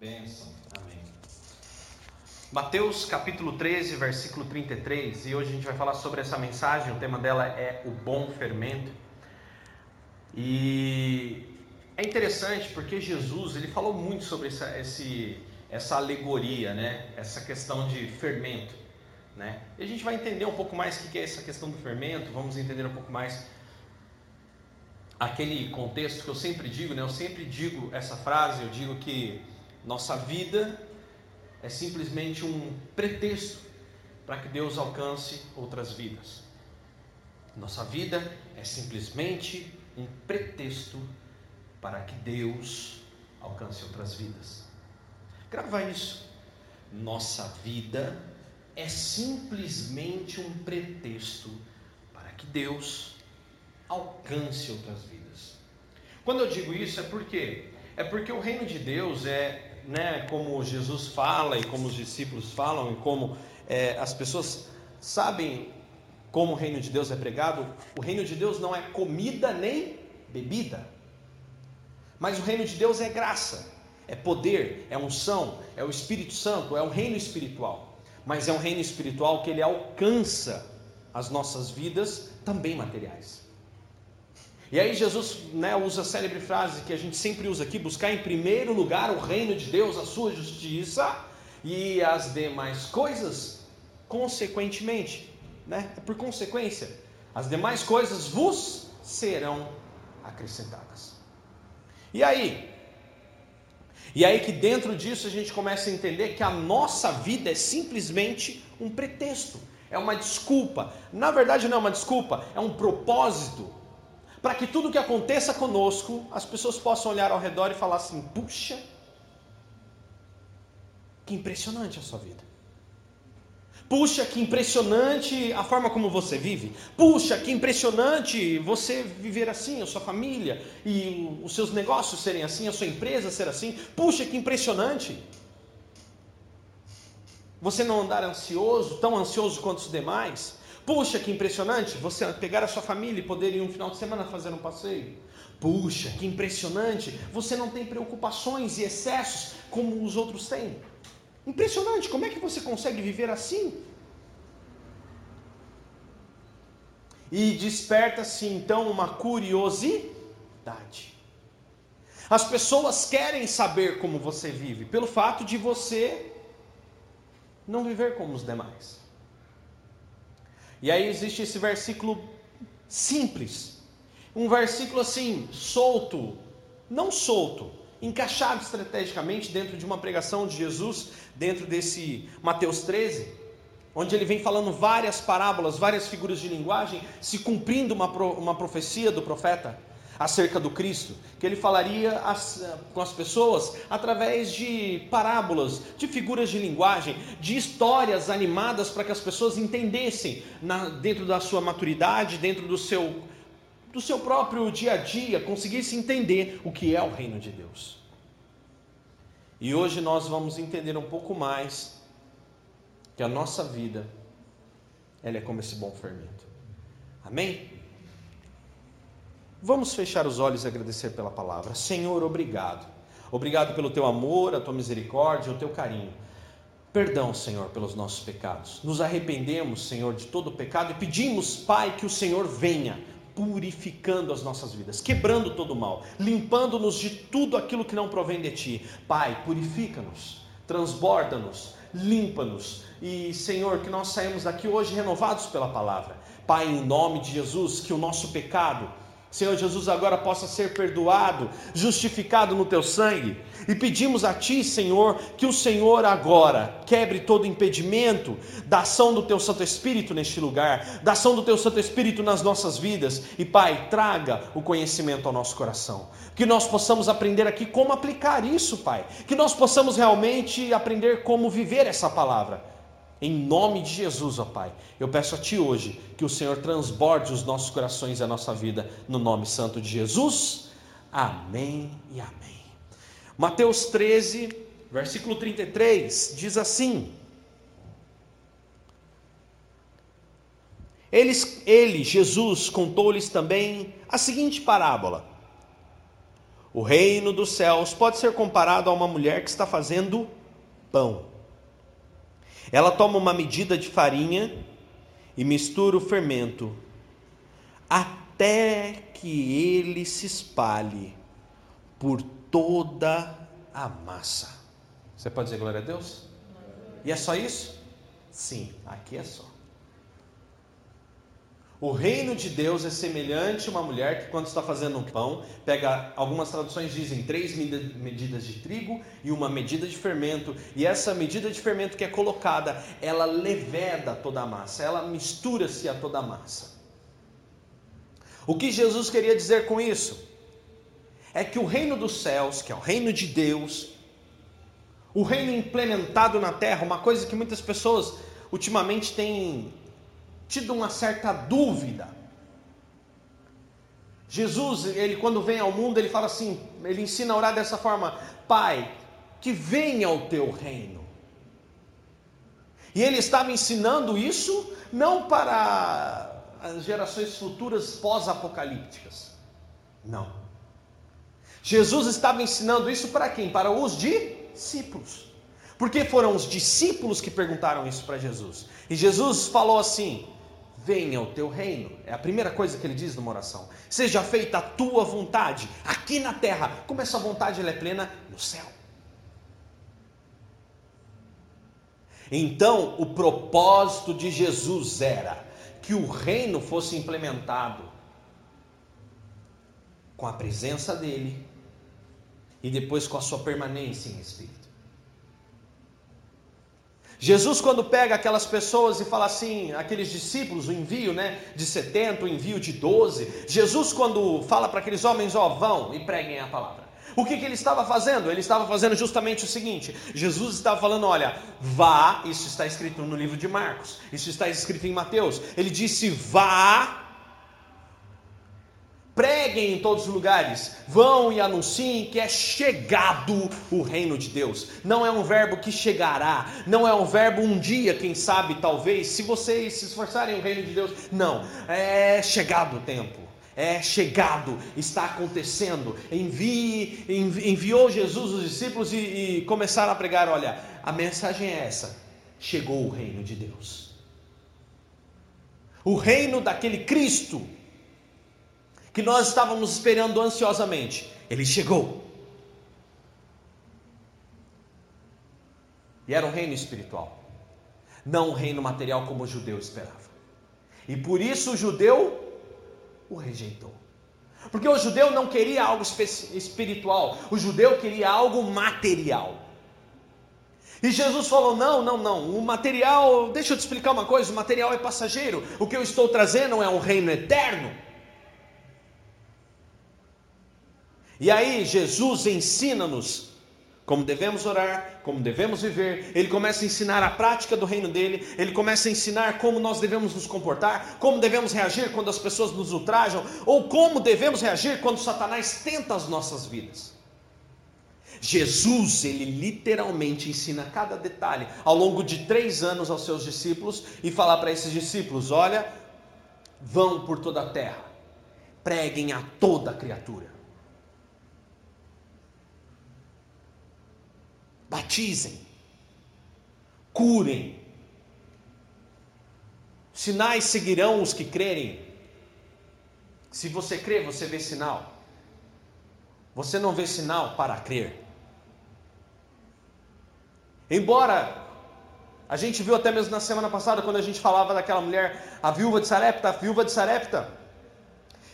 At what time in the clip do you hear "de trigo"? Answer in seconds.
328.44-329.00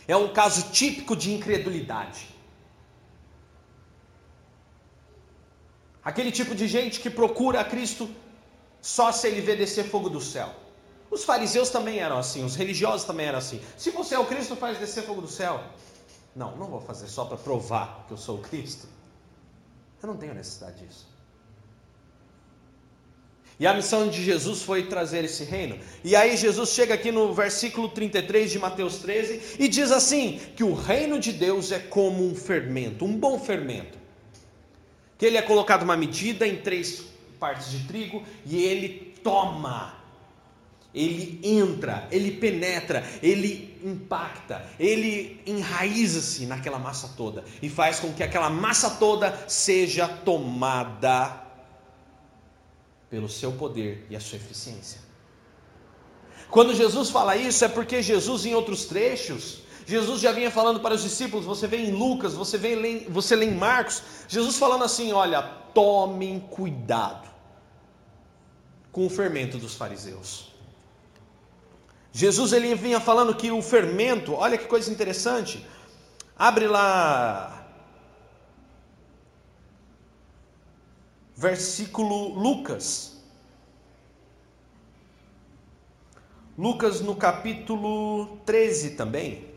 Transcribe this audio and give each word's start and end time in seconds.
é 0.07 0.15
um 0.15 0.33
caso 0.33 0.69
típico 0.71 1.15
de 1.15 1.33
incredulidade. 1.33 2.34
Aquele 6.05 6.31
tipo 6.31 6.53
de 6.53 6.67
gente 6.67 6.99
que 6.99 7.09
procura 7.09 7.61
a 7.61 7.63
Cristo 7.65 8.07
só 8.79 9.11
se 9.11 9.27
ele 9.27 9.41
vê 9.41 9.55
descer 9.55 9.85
fogo 9.85 10.07
do 10.07 10.21
céu. 10.21 10.53
Os 11.09 11.23
fariseus 11.23 11.71
também 11.71 11.97
eram 11.97 12.19
assim, 12.19 12.43
os 12.43 12.55
religiosos 12.55 13.07
também 13.07 13.25
eram 13.25 13.39
assim. 13.39 13.59
Se 13.75 13.89
você 13.89 14.13
é 14.13 14.19
o 14.19 14.25
Cristo, 14.25 14.55
faz 14.55 14.77
descer 14.77 15.03
fogo 15.03 15.21
do 15.21 15.27
céu. 15.27 15.63
Não, 16.35 16.55
não 16.57 16.67
vou 16.67 16.79
fazer 16.79 17.07
só 17.07 17.25
para 17.25 17.37
provar 17.37 18.05
que 18.07 18.13
eu 18.13 18.17
sou 18.17 18.37
o 18.37 18.41
Cristo. 18.41 18.87
Eu 20.03 20.09
não 20.09 20.17
tenho 20.17 20.35
necessidade 20.35 20.85
disso. 20.85 21.07
E 23.59 23.65
a 23.65 23.73
missão 23.73 24.07
de 24.07 24.23
Jesus 24.23 24.61
foi 24.61 24.85
trazer 24.85 25.23
esse 25.23 25.43
reino. 25.43 25.79
E 26.03 26.15
aí 26.15 26.37
Jesus 26.37 26.69
chega 26.69 26.93
aqui 26.93 27.11
no 27.11 27.33
versículo 27.33 27.89
33 27.89 28.51
de 28.51 28.59
Mateus 28.59 28.97
13 28.97 29.55
e 29.57 29.67
diz 29.67 29.91
assim: 29.91 30.39
que 30.55 30.63
o 30.63 30.75
reino 30.75 31.19
de 31.19 31.31
Deus 31.31 31.71
é 31.71 31.79
como 31.79 32.23
um 32.23 32.35
fermento, 32.35 33.05
um 33.05 33.17
bom 33.17 33.39
fermento 33.39 34.04
que 35.17 35.25
ele 35.25 35.37
é 35.37 35.41
colocado 35.41 35.83
uma 35.83 35.95
medida 35.95 36.47
em 36.47 36.57
três 36.57 37.03
partes 37.39 37.71
de 37.71 37.87
trigo 37.87 38.23
e 38.45 38.63
ele 38.63 39.15
toma 39.23 40.05
ele 40.95 41.41
entra, 41.43 42.07
ele 42.09 42.31
penetra, 42.31 43.05
ele 43.21 43.77
impacta, 43.83 44.65
ele 44.79 45.41
enraiza-se 45.45 46.45
naquela 46.45 46.79
massa 46.79 47.13
toda 47.17 47.43
e 47.61 47.69
faz 47.69 47.99
com 47.99 48.13
que 48.13 48.23
aquela 48.23 48.49
massa 48.49 48.91
toda 48.91 49.37
seja 49.47 50.07
tomada 50.07 51.43
pelo 53.09 53.27
seu 53.27 53.51
poder 53.51 54.07
e 54.09 54.15
a 54.15 54.21
sua 54.21 54.37
eficiência. 54.37 55.01
Quando 56.49 56.73
Jesus 56.73 57.09
fala 57.09 57.35
isso, 57.35 57.65
é 57.65 57.67
porque 57.67 58.01
Jesus, 58.01 58.45
em 58.45 58.55
outros 58.55 58.85
trechos, 58.85 59.63
Jesus 59.85 60.19
já 60.19 60.31
vinha 60.31 60.49
falando 60.49 60.79
para 60.79 60.95
os 60.95 61.03
discípulos, 61.03 61.45
você 61.45 61.67
vê 61.67 61.77
em 61.77 61.91
Lucas, 61.91 62.33
você 62.33 62.57
vê 62.57 63.05
você 63.07 63.35
lê 63.35 63.45
em 63.45 63.55
Marcos, 63.55 64.01
Jesus 64.27 64.57
falando 64.57 64.83
assim: 64.83 65.11
olha, 65.11 65.43
tomem 65.73 66.39
cuidado 66.39 67.29
com 68.91 69.05
o 69.05 69.09
fermento 69.09 69.57
dos 69.57 69.75
fariseus. 69.75 70.51
Jesus 72.11 72.53
ele 72.53 72.73
vinha 72.75 72.99
falando 72.99 73.35
que 73.35 73.51
o 73.51 73.61
fermento, 73.61 74.33
olha 74.33 74.57
que 74.57 74.65
coisa 74.65 74.89
interessante. 74.91 75.67
Abre 76.37 76.65
lá 76.67 77.67
versículo 81.35 82.29
Lucas. 82.39 83.21
Lucas 86.57 87.01
no 87.01 87.15
capítulo 87.17 88.37
13 88.45 88.91
também. 88.91 89.54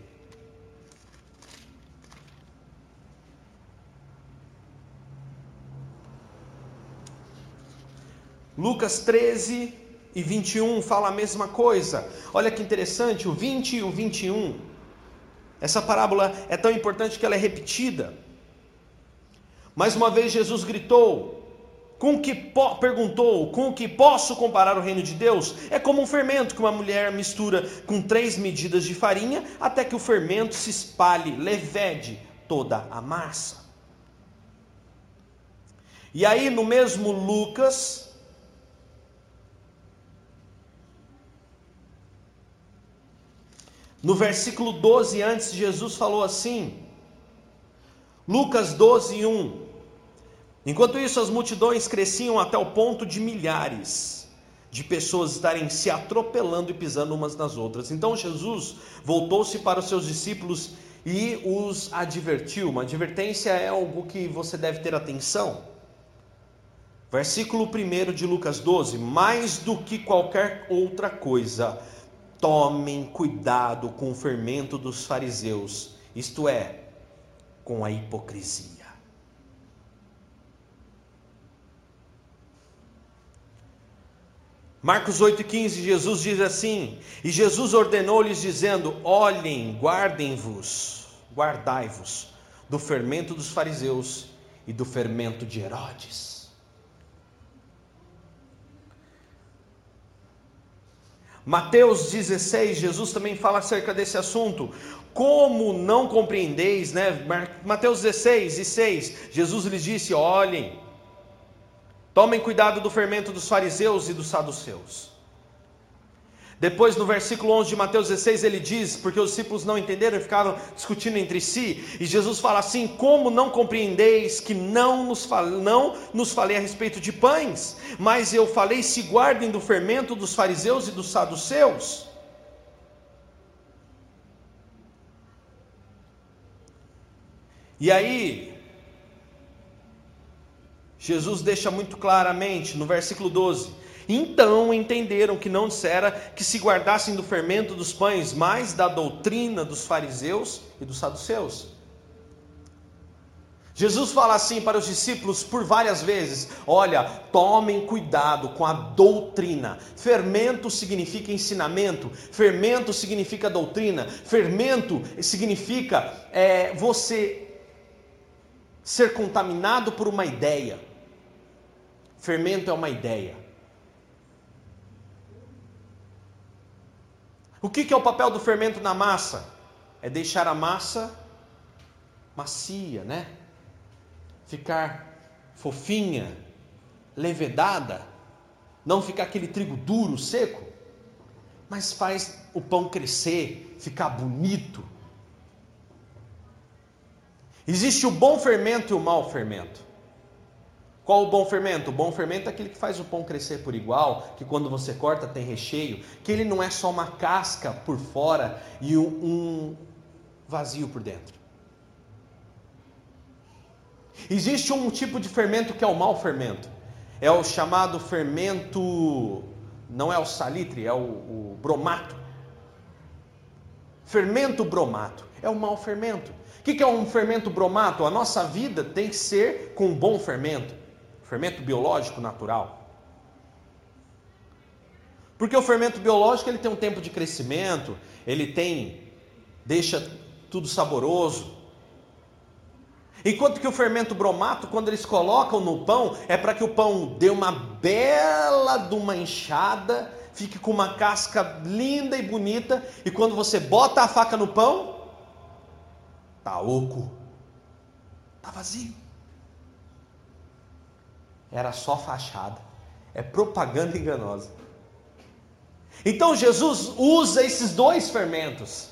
Lucas 8.58 8.98
13, 8.98 9.72
e 10.18 10.22
21 10.22 10.82
fala 10.82 11.08
a 11.08 11.12
mesma 11.12 11.46
coisa. 11.46 12.10
Olha 12.34 12.50
que 12.50 12.60
interessante, 12.60 13.28
o 13.28 13.32
20 13.32 13.76
e 13.76 13.82
o 13.84 13.90
21. 13.90 14.58
Essa 15.60 15.80
parábola 15.80 16.34
é 16.48 16.56
tão 16.56 16.72
importante 16.72 17.20
que 17.20 17.24
ela 17.24 17.36
é 17.36 17.38
repetida. 17.38 18.14
Mais 19.76 19.94
uma 19.94 20.10
vez 20.10 20.32
Jesus 20.32 20.64
gritou: 20.64 21.46
com 22.00 22.20
que 22.20 22.34
perguntou, 22.80 23.52
com 23.52 23.72
que 23.72 23.86
posso 23.86 24.34
comparar 24.34 24.76
o 24.76 24.80
reino 24.80 25.04
de 25.04 25.14
Deus? 25.14 25.54
É 25.70 25.78
como 25.78 26.02
um 26.02 26.06
fermento 26.06 26.54
que 26.54 26.60
uma 26.60 26.72
mulher 26.72 27.12
mistura 27.12 27.68
com 27.86 28.02
três 28.02 28.36
medidas 28.36 28.82
de 28.82 28.94
farinha 28.94 29.44
até 29.60 29.84
que 29.84 29.94
o 29.94 30.00
fermento 30.00 30.56
se 30.56 30.70
espalhe, 30.70 31.36
levede 31.36 32.20
toda 32.48 32.88
a 32.90 33.00
massa. 33.00 33.68
E 36.12 36.26
aí 36.26 36.50
no 36.50 36.64
mesmo 36.64 37.12
Lucas, 37.12 38.07
No 44.02 44.14
versículo 44.14 44.72
12, 44.72 45.22
antes, 45.22 45.52
Jesus 45.52 45.96
falou 45.96 46.22
assim, 46.22 46.74
Lucas 48.26 48.74
12, 48.74 49.26
1. 49.26 49.68
Enquanto 50.66 50.98
isso, 50.98 51.18
as 51.20 51.30
multidões 51.30 51.88
cresciam 51.88 52.38
até 52.38 52.56
o 52.56 52.66
ponto 52.66 53.04
de 53.04 53.20
milhares 53.20 54.18
de 54.70 54.84
pessoas 54.84 55.32
estarem 55.32 55.68
se 55.68 55.90
atropelando 55.90 56.70
e 56.70 56.74
pisando 56.74 57.14
umas 57.14 57.34
nas 57.34 57.56
outras. 57.56 57.90
Então 57.90 58.16
Jesus 58.16 58.76
voltou-se 59.02 59.58
para 59.60 59.80
os 59.80 59.88
seus 59.88 60.06
discípulos 60.06 60.72
e 61.06 61.40
os 61.44 61.90
advertiu. 61.92 62.68
Uma 62.68 62.82
advertência 62.82 63.50
é 63.50 63.68
algo 63.68 64.06
que 64.06 64.28
você 64.28 64.56
deve 64.56 64.80
ter 64.80 64.94
atenção. 64.94 65.62
Versículo 67.10 67.64
1 67.64 68.12
de 68.12 68.26
Lucas 68.26 68.60
12: 68.60 68.98
Mais 68.98 69.58
do 69.58 69.78
que 69.78 69.98
qualquer 69.98 70.66
outra 70.68 71.08
coisa, 71.08 71.80
Tomem 72.40 73.06
cuidado 73.06 73.88
com 73.90 74.12
o 74.12 74.14
fermento 74.14 74.78
dos 74.78 75.04
fariseus, 75.04 75.96
isto 76.14 76.48
é, 76.48 76.84
com 77.64 77.84
a 77.84 77.90
hipocrisia. 77.90 78.78
Marcos 84.80 85.20
8,15, 85.20 85.82
Jesus 85.82 86.22
diz 86.22 86.40
assim: 86.40 86.98
E 87.24 87.30
Jesus 87.30 87.74
ordenou-lhes, 87.74 88.40
dizendo: 88.40 88.96
Olhem, 89.02 89.76
guardem-vos, 89.80 91.08
guardai-vos 91.34 92.28
do 92.68 92.78
fermento 92.78 93.34
dos 93.34 93.48
fariseus 93.48 94.26
e 94.66 94.72
do 94.72 94.84
fermento 94.84 95.44
de 95.44 95.60
Herodes. 95.60 96.37
Mateus 101.48 102.10
16, 102.10 102.76
Jesus 102.76 103.10
também 103.10 103.34
fala 103.34 103.60
acerca 103.60 103.94
desse 103.94 104.18
assunto. 104.18 104.70
Como 105.14 105.72
não 105.72 106.06
compreendeis, 106.06 106.92
né? 106.92 107.26
Mateus 107.64 108.02
16 108.02 108.58
e 108.58 108.64
6, 108.66 109.14
Jesus 109.32 109.64
lhes 109.64 109.82
disse: 109.82 110.12
Olhem, 110.12 110.78
tomem 112.12 112.38
cuidado 112.38 112.82
do 112.82 112.90
fermento 112.90 113.32
dos 113.32 113.48
fariseus 113.48 114.10
e 114.10 114.12
dos 114.12 114.26
saduceus. 114.26 115.10
Depois, 116.60 116.96
no 116.96 117.06
versículo 117.06 117.52
11 117.52 117.68
de 117.68 117.76
Mateus 117.76 118.08
16, 118.08 118.42
ele 118.42 118.58
diz, 118.58 118.96
porque 118.96 119.20
os 119.20 119.30
discípulos 119.30 119.64
não 119.64 119.78
entenderam 119.78 120.18
e 120.18 120.20
ficaram 120.20 120.56
discutindo 120.74 121.16
entre 121.16 121.40
si, 121.40 121.84
e 122.00 122.04
Jesus 122.04 122.40
fala 122.40 122.58
assim: 122.58 122.88
Como 122.88 123.30
não 123.30 123.48
compreendeis 123.50 124.40
que 124.40 124.54
não 124.54 125.04
nos, 125.04 125.24
fal, 125.24 125.46
não 125.46 125.96
nos 126.12 126.32
falei 126.32 126.56
a 126.56 126.60
respeito 126.60 127.00
de 127.00 127.12
pães, 127.12 127.76
mas 127.96 128.34
eu 128.34 128.44
falei: 128.44 128.82
se 128.82 129.02
guardem 129.02 129.52
do 129.52 129.60
fermento 129.60 130.16
dos 130.16 130.34
fariseus 130.34 130.88
e 130.88 130.90
dos 130.90 131.08
saduceus? 131.08 132.08
E 137.78 137.92
aí, 137.92 138.52
Jesus 140.98 141.40
deixa 141.40 141.70
muito 141.70 141.96
claramente 141.96 142.76
no 142.76 142.84
versículo 142.84 143.30
12: 143.30 143.70
então 144.08 144.72
entenderam 144.72 145.36
que 145.36 145.50
não 145.50 145.68
dissera 145.68 146.10
que 146.34 146.42
se 146.42 146.58
guardassem 146.58 147.14
do 147.14 147.22
fermento 147.22 147.74
dos 147.74 147.92
pães, 147.92 148.32
mas 148.32 148.72
da 148.72 148.88
doutrina 148.88 149.64
dos 149.64 149.86
fariseus 149.86 150.62
e 150.80 150.84
dos 150.84 150.98
saduceus. 150.98 151.78
Jesus 153.78 154.10
fala 154.10 154.34
assim 154.34 154.60
para 154.60 154.76
os 154.76 154.86
discípulos 154.86 155.44
por 155.44 155.62
várias 155.62 156.02
vezes: 156.02 156.48
olha, 156.66 157.04
tomem 157.30 157.86
cuidado 157.86 158.48
com 158.48 158.66
a 158.66 158.72
doutrina. 158.72 159.78
Fermento 159.94 160.68
significa 160.68 161.30
ensinamento, 161.30 162.10
fermento 162.10 162.92
significa 162.92 163.48
doutrina, 163.48 164.08
fermento 164.08 165.00
significa 165.22 166.12
é, 166.32 166.74
você 166.74 167.46
ser 168.82 169.12
contaminado 169.12 169.92
por 169.92 170.08
uma 170.08 170.26
ideia. 170.26 170.80
Fermento 172.16 172.68
é 172.68 172.74
uma 172.74 172.90
ideia. 172.90 173.36
O 177.60 177.68
que 177.68 177.92
é 177.92 177.96
o 177.96 178.00
papel 178.00 178.30
do 178.30 178.38
fermento 178.38 178.80
na 178.80 178.94
massa? 178.94 179.44
É 180.00 180.08
deixar 180.08 180.46
a 180.46 180.54
massa 180.54 181.14
macia, 182.36 183.02
né? 183.02 183.26
Ficar 184.46 185.06
fofinha, 185.56 186.36
levedada, 187.16 188.06
não 188.86 189.02
ficar 189.02 189.24
aquele 189.24 189.48
trigo 189.48 189.76
duro, 189.76 190.16
seco, 190.16 190.62
mas 191.68 191.92
faz 191.92 192.44
o 192.54 192.60
pão 192.60 192.88
crescer, 192.88 193.76
ficar 193.80 194.10
bonito. 194.10 194.84
Existe 197.66 198.06
o 198.06 198.10
bom 198.10 198.38
fermento 198.38 198.94
e 198.94 198.96
o 198.96 199.00
mau 199.00 199.30
fermento. 199.30 199.87
Qual 201.08 201.24
o 201.24 201.30
bom 201.30 201.46
fermento? 201.46 201.88
O 201.88 201.92
bom 201.92 202.12
fermento 202.12 202.50
é 202.50 202.52
aquele 202.52 202.68
que 202.68 202.76
faz 202.76 203.00
o 203.00 203.04
pão 203.04 203.24
crescer 203.24 203.62
por 203.64 203.74
igual, 203.74 204.34
que 204.36 204.44
quando 204.44 204.68
você 204.68 204.92
corta 204.92 205.26
tem 205.26 205.42
recheio, 205.42 206.04
que 206.22 206.30
ele 206.30 206.44
não 206.44 206.62
é 206.62 206.68
só 206.68 206.90
uma 206.90 207.06
casca 207.06 207.72
por 207.72 207.96
fora 207.96 208.62
e 208.78 208.94
um 208.94 209.74
vazio 210.46 210.86
por 210.86 211.02
dentro. 211.02 211.34
Existe 214.28 214.70
um 214.70 214.90
tipo 214.90 215.18
de 215.18 215.30
fermento 215.30 215.72
que 215.72 215.82
é 215.82 215.86
o 215.86 215.94
mau 215.94 216.14
fermento. 216.20 216.68
É 217.22 217.30
o 217.30 217.42
chamado 217.42 217.98
fermento, 217.98 219.44
não 219.88 220.12
é 220.12 220.18
o 220.18 220.26
salitre, 220.26 220.84
é 220.84 220.92
o, 220.92 220.98
o 220.98 221.58
bromato. 221.62 222.14
Fermento 224.04 224.62
bromato 224.62 225.24
é 225.40 225.48
o 225.48 225.54
mau 225.54 225.74
fermento. 225.74 226.30
O 226.60 226.62
que 226.62 226.82
é 226.82 226.86
um 226.86 227.06
fermento 227.06 227.48
bromato? 227.48 228.04
A 228.04 228.10
nossa 228.10 228.44
vida 228.44 228.84
tem 228.84 229.08
que 229.08 229.16
ser 229.16 229.72
com 229.74 229.86
um 229.86 229.94
bom 229.94 230.18
fermento 230.18 230.77
fermento 231.28 231.62
biológico 231.62 232.20
natural. 232.20 232.88
Porque 235.36 235.56
o 235.56 235.62
fermento 235.62 236.00
biológico 236.00 236.48
ele 236.48 236.58
tem 236.58 236.70
um 236.70 236.76
tempo 236.76 237.00
de 237.00 237.10
crescimento, 237.10 237.96
ele 238.26 238.52
tem 238.52 239.12
deixa 239.64 240.10
tudo 240.50 240.66
saboroso. 240.66 241.56
Enquanto 243.24 243.60
que 243.60 243.68
o 243.68 243.72
fermento 243.72 244.14
bromato, 244.14 244.68
quando 244.68 244.88
eles 244.88 245.04
colocam 245.04 245.60
no 245.60 245.84
pão, 245.84 246.16
é 246.28 246.36
para 246.36 246.54
que 246.54 246.64
o 246.64 246.68
pão 246.68 247.16
dê 247.18 247.28
uma 247.28 247.52
bela 247.52 248.78
de 248.78 248.94
uma 248.94 249.14
enxada, 249.16 250.12
fique 250.32 250.58
com 250.58 250.70
uma 250.70 250.94
casca 250.94 251.60
linda 251.64 252.16
e 252.16 252.22
bonita, 252.22 252.82
e 253.04 253.10
quando 253.10 253.34
você 253.34 253.60
bota 253.60 254.02
a 254.02 254.08
faca 254.08 254.36
no 254.36 254.48
pão, 254.48 255.04
tá 256.42 256.58
oco, 256.60 257.10
tá 258.40 258.50
vazio. 258.50 259.07
Era 261.50 261.72
só 261.72 261.96
fachada, 261.96 262.60
é 263.14 263.22
propaganda 263.22 263.96
enganosa. 263.96 264.50
Então 266.04 266.36
Jesus 266.36 266.92
usa 266.96 267.42
esses 267.42 267.72
dois 267.72 268.10
fermentos. 268.10 268.90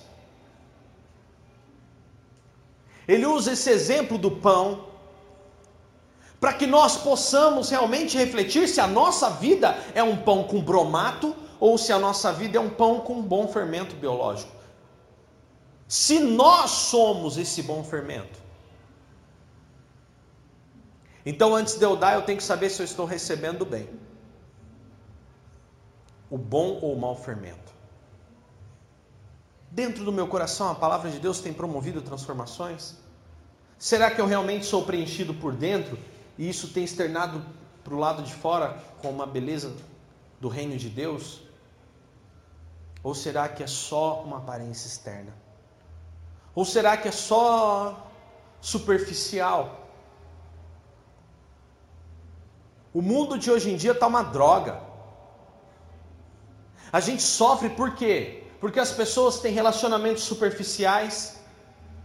Ele 3.06 3.24
usa 3.26 3.52
esse 3.52 3.70
exemplo 3.70 4.18
do 4.18 4.30
pão 4.30 4.86
para 6.40 6.52
que 6.52 6.66
nós 6.66 6.96
possamos 6.96 7.70
realmente 7.70 8.16
refletir 8.16 8.68
se 8.68 8.80
a 8.80 8.86
nossa 8.86 9.30
vida 9.30 9.78
é 9.94 10.02
um 10.02 10.16
pão 10.16 10.44
com 10.44 10.60
bromato 10.60 11.34
ou 11.58 11.78
se 11.78 11.92
a 11.92 11.98
nossa 11.98 12.32
vida 12.32 12.58
é 12.58 12.60
um 12.60 12.68
pão 12.68 13.00
com 13.00 13.22
bom 13.22 13.48
fermento 13.48 13.94
biológico. 13.96 14.52
Se 15.88 16.18
nós 16.18 16.70
somos 16.70 17.38
esse 17.38 17.62
bom 17.62 17.82
fermento. 17.84 18.45
Então, 21.26 21.56
antes 21.56 21.74
de 21.74 21.84
eu 21.84 21.96
dar, 21.96 22.14
eu 22.14 22.22
tenho 22.22 22.38
que 22.38 22.44
saber 22.44 22.70
se 22.70 22.80
eu 22.80 22.84
estou 22.84 23.04
recebendo 23.04 23.66
bem 23.66 23.90
o 26.30 26.38
bom 26.38 26.78
ou 26.80 26.94
o 26.94 26.98
mau 26.98 27.16
fermento. 27.16 27.74
Dentro 29.70 30.04
do 30.04 30.12
meu 30.12 30.28
coração, 30.28 30.70
a 30.70 30.74
palavra 30.74 31.10
de 31.10 31.18
Deus 31.18 31.40
tem 31.40 31.52
promovido 31.52 32.00
transformações? 32.00 32.94
Será 33.78 34.10
que 34.10 34.20
eu 34.20 34.26
realmente 34.26 34.64
sou 34.64 34.84
preenchido 34.84 35.34
por 35.34 35.52
dentro 35.52 35.98
e 36.38 36.48
isso 36.48 36.68
tem 36.68 36.84
externado 36.84 37.44
para 37.82 37.94
o 37.94 37.98
lado 37.98 38.22
de 38.22 38.32
fora 38.32 38.80
com 39.02 39.10
uma 39.10 39.26
beleza 39.26 39.74
do 40.40 40.48
reino 40.48 40.76
de 40.76 40.88
Deus? 40.88 41.42
Ou 43.02 43.14
será 43.14 43.48
que 43.48 43.62
é 43.62 43.66
só 43.66 44.22
uma 44.22 44.38
aparência 44.38 44.86
externa? 44.86 45.32
Ou 46.54 46.64
será 46.64 46.96
que 46.96 47.08
é 47.08 47.12
só 47.12 48.10
superficial? 48.60 49.85
O 52.98 53.02
mundo 53.02 53.36
de 53.36 53.50
hoje 53.50 53.70
em 53.70 53.76
dia 53.76 53.92
está 53.92 54.06
uma 54.06 54.22
droga. 54.22 54.80
A 56.90 56.98
gente 56.98 57.22
sofre 57.22 57.68
por 57.68 57.94
quê? 57.94 58.44
Porque 58.58 58.80
as 58.80 58.90
pessoas 58.90 59.38
têm 59.38 59.52
relacionamentos 59.52 60.22
superficiais, 60.22 61.38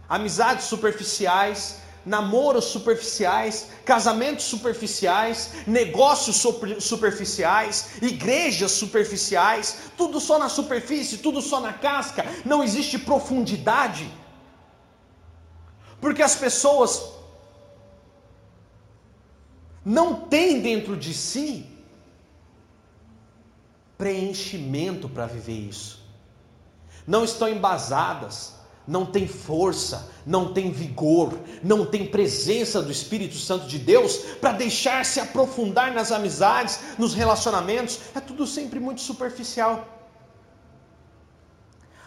amizades 0.06 0.66
superficiais, 0.66 1.78
namoros 2.04 2.66
superficiais, 2.66 3.68
casamentos 3.86 4.44
superficiais, 4.44 5.38
negócios 5.66 6.36
superficiais, 6.90 8.02
igrejas 8.02 8.72
superficiais, 8.72 9.78
tudo 9.96 10.20
só 10.20 10.38
na 10.38 10.50
superfície, 10.50 11.16
tudo 11.26 11.40
só 11.40 11.58
na 11.58 11.72
casca, 11.72 12.22
não 12.44 12.62
existe 12.62 12.98
profundidade. 12.98 14.12
Porque 16.02 16.22
as 16.22 16.34
pessoas 16.34 17.21
não 19.84 20.14
têm 20.14 20.60
dentro 20.60 20.96
de 20.96 21.12
si 21.12 21.66
preenchimento 23.98 25.08
para 25.08 25.26
viver 25.26 25.68
isso. 25.68 26.02
Não 27.06 27.24
estão 27.24 27.48
embasadas, 27.48 28.54
não 28.86 29.06
tem 29.06 29.28
força, 29.28 30.10
não 30.26 30.52
tem 30.52 30.70
vigor, 30.70 31.38
não 31.62 31.86
tem 31.86 32.06
presença 32.06 32.82
do 32.82 32.90
Espírito 32.90 33.36
Santo 33.36 33.66
de 33.66 33.78
Deus 33.78 34.16
para 34.40 34.52
deixar 34.52 35.04
se 35.04 35.20
aprofundar 35.20 35.92
nas 35.92 36.10
amizades, 36.10 36.80
nos 36.98 37.14
relacionamentos. 37.14 38.00
É 38.14 38.20
tudo 38.20 38.46
sempre 38.46 38.80
muito 38.80 39.00
superficial 39.00 39.91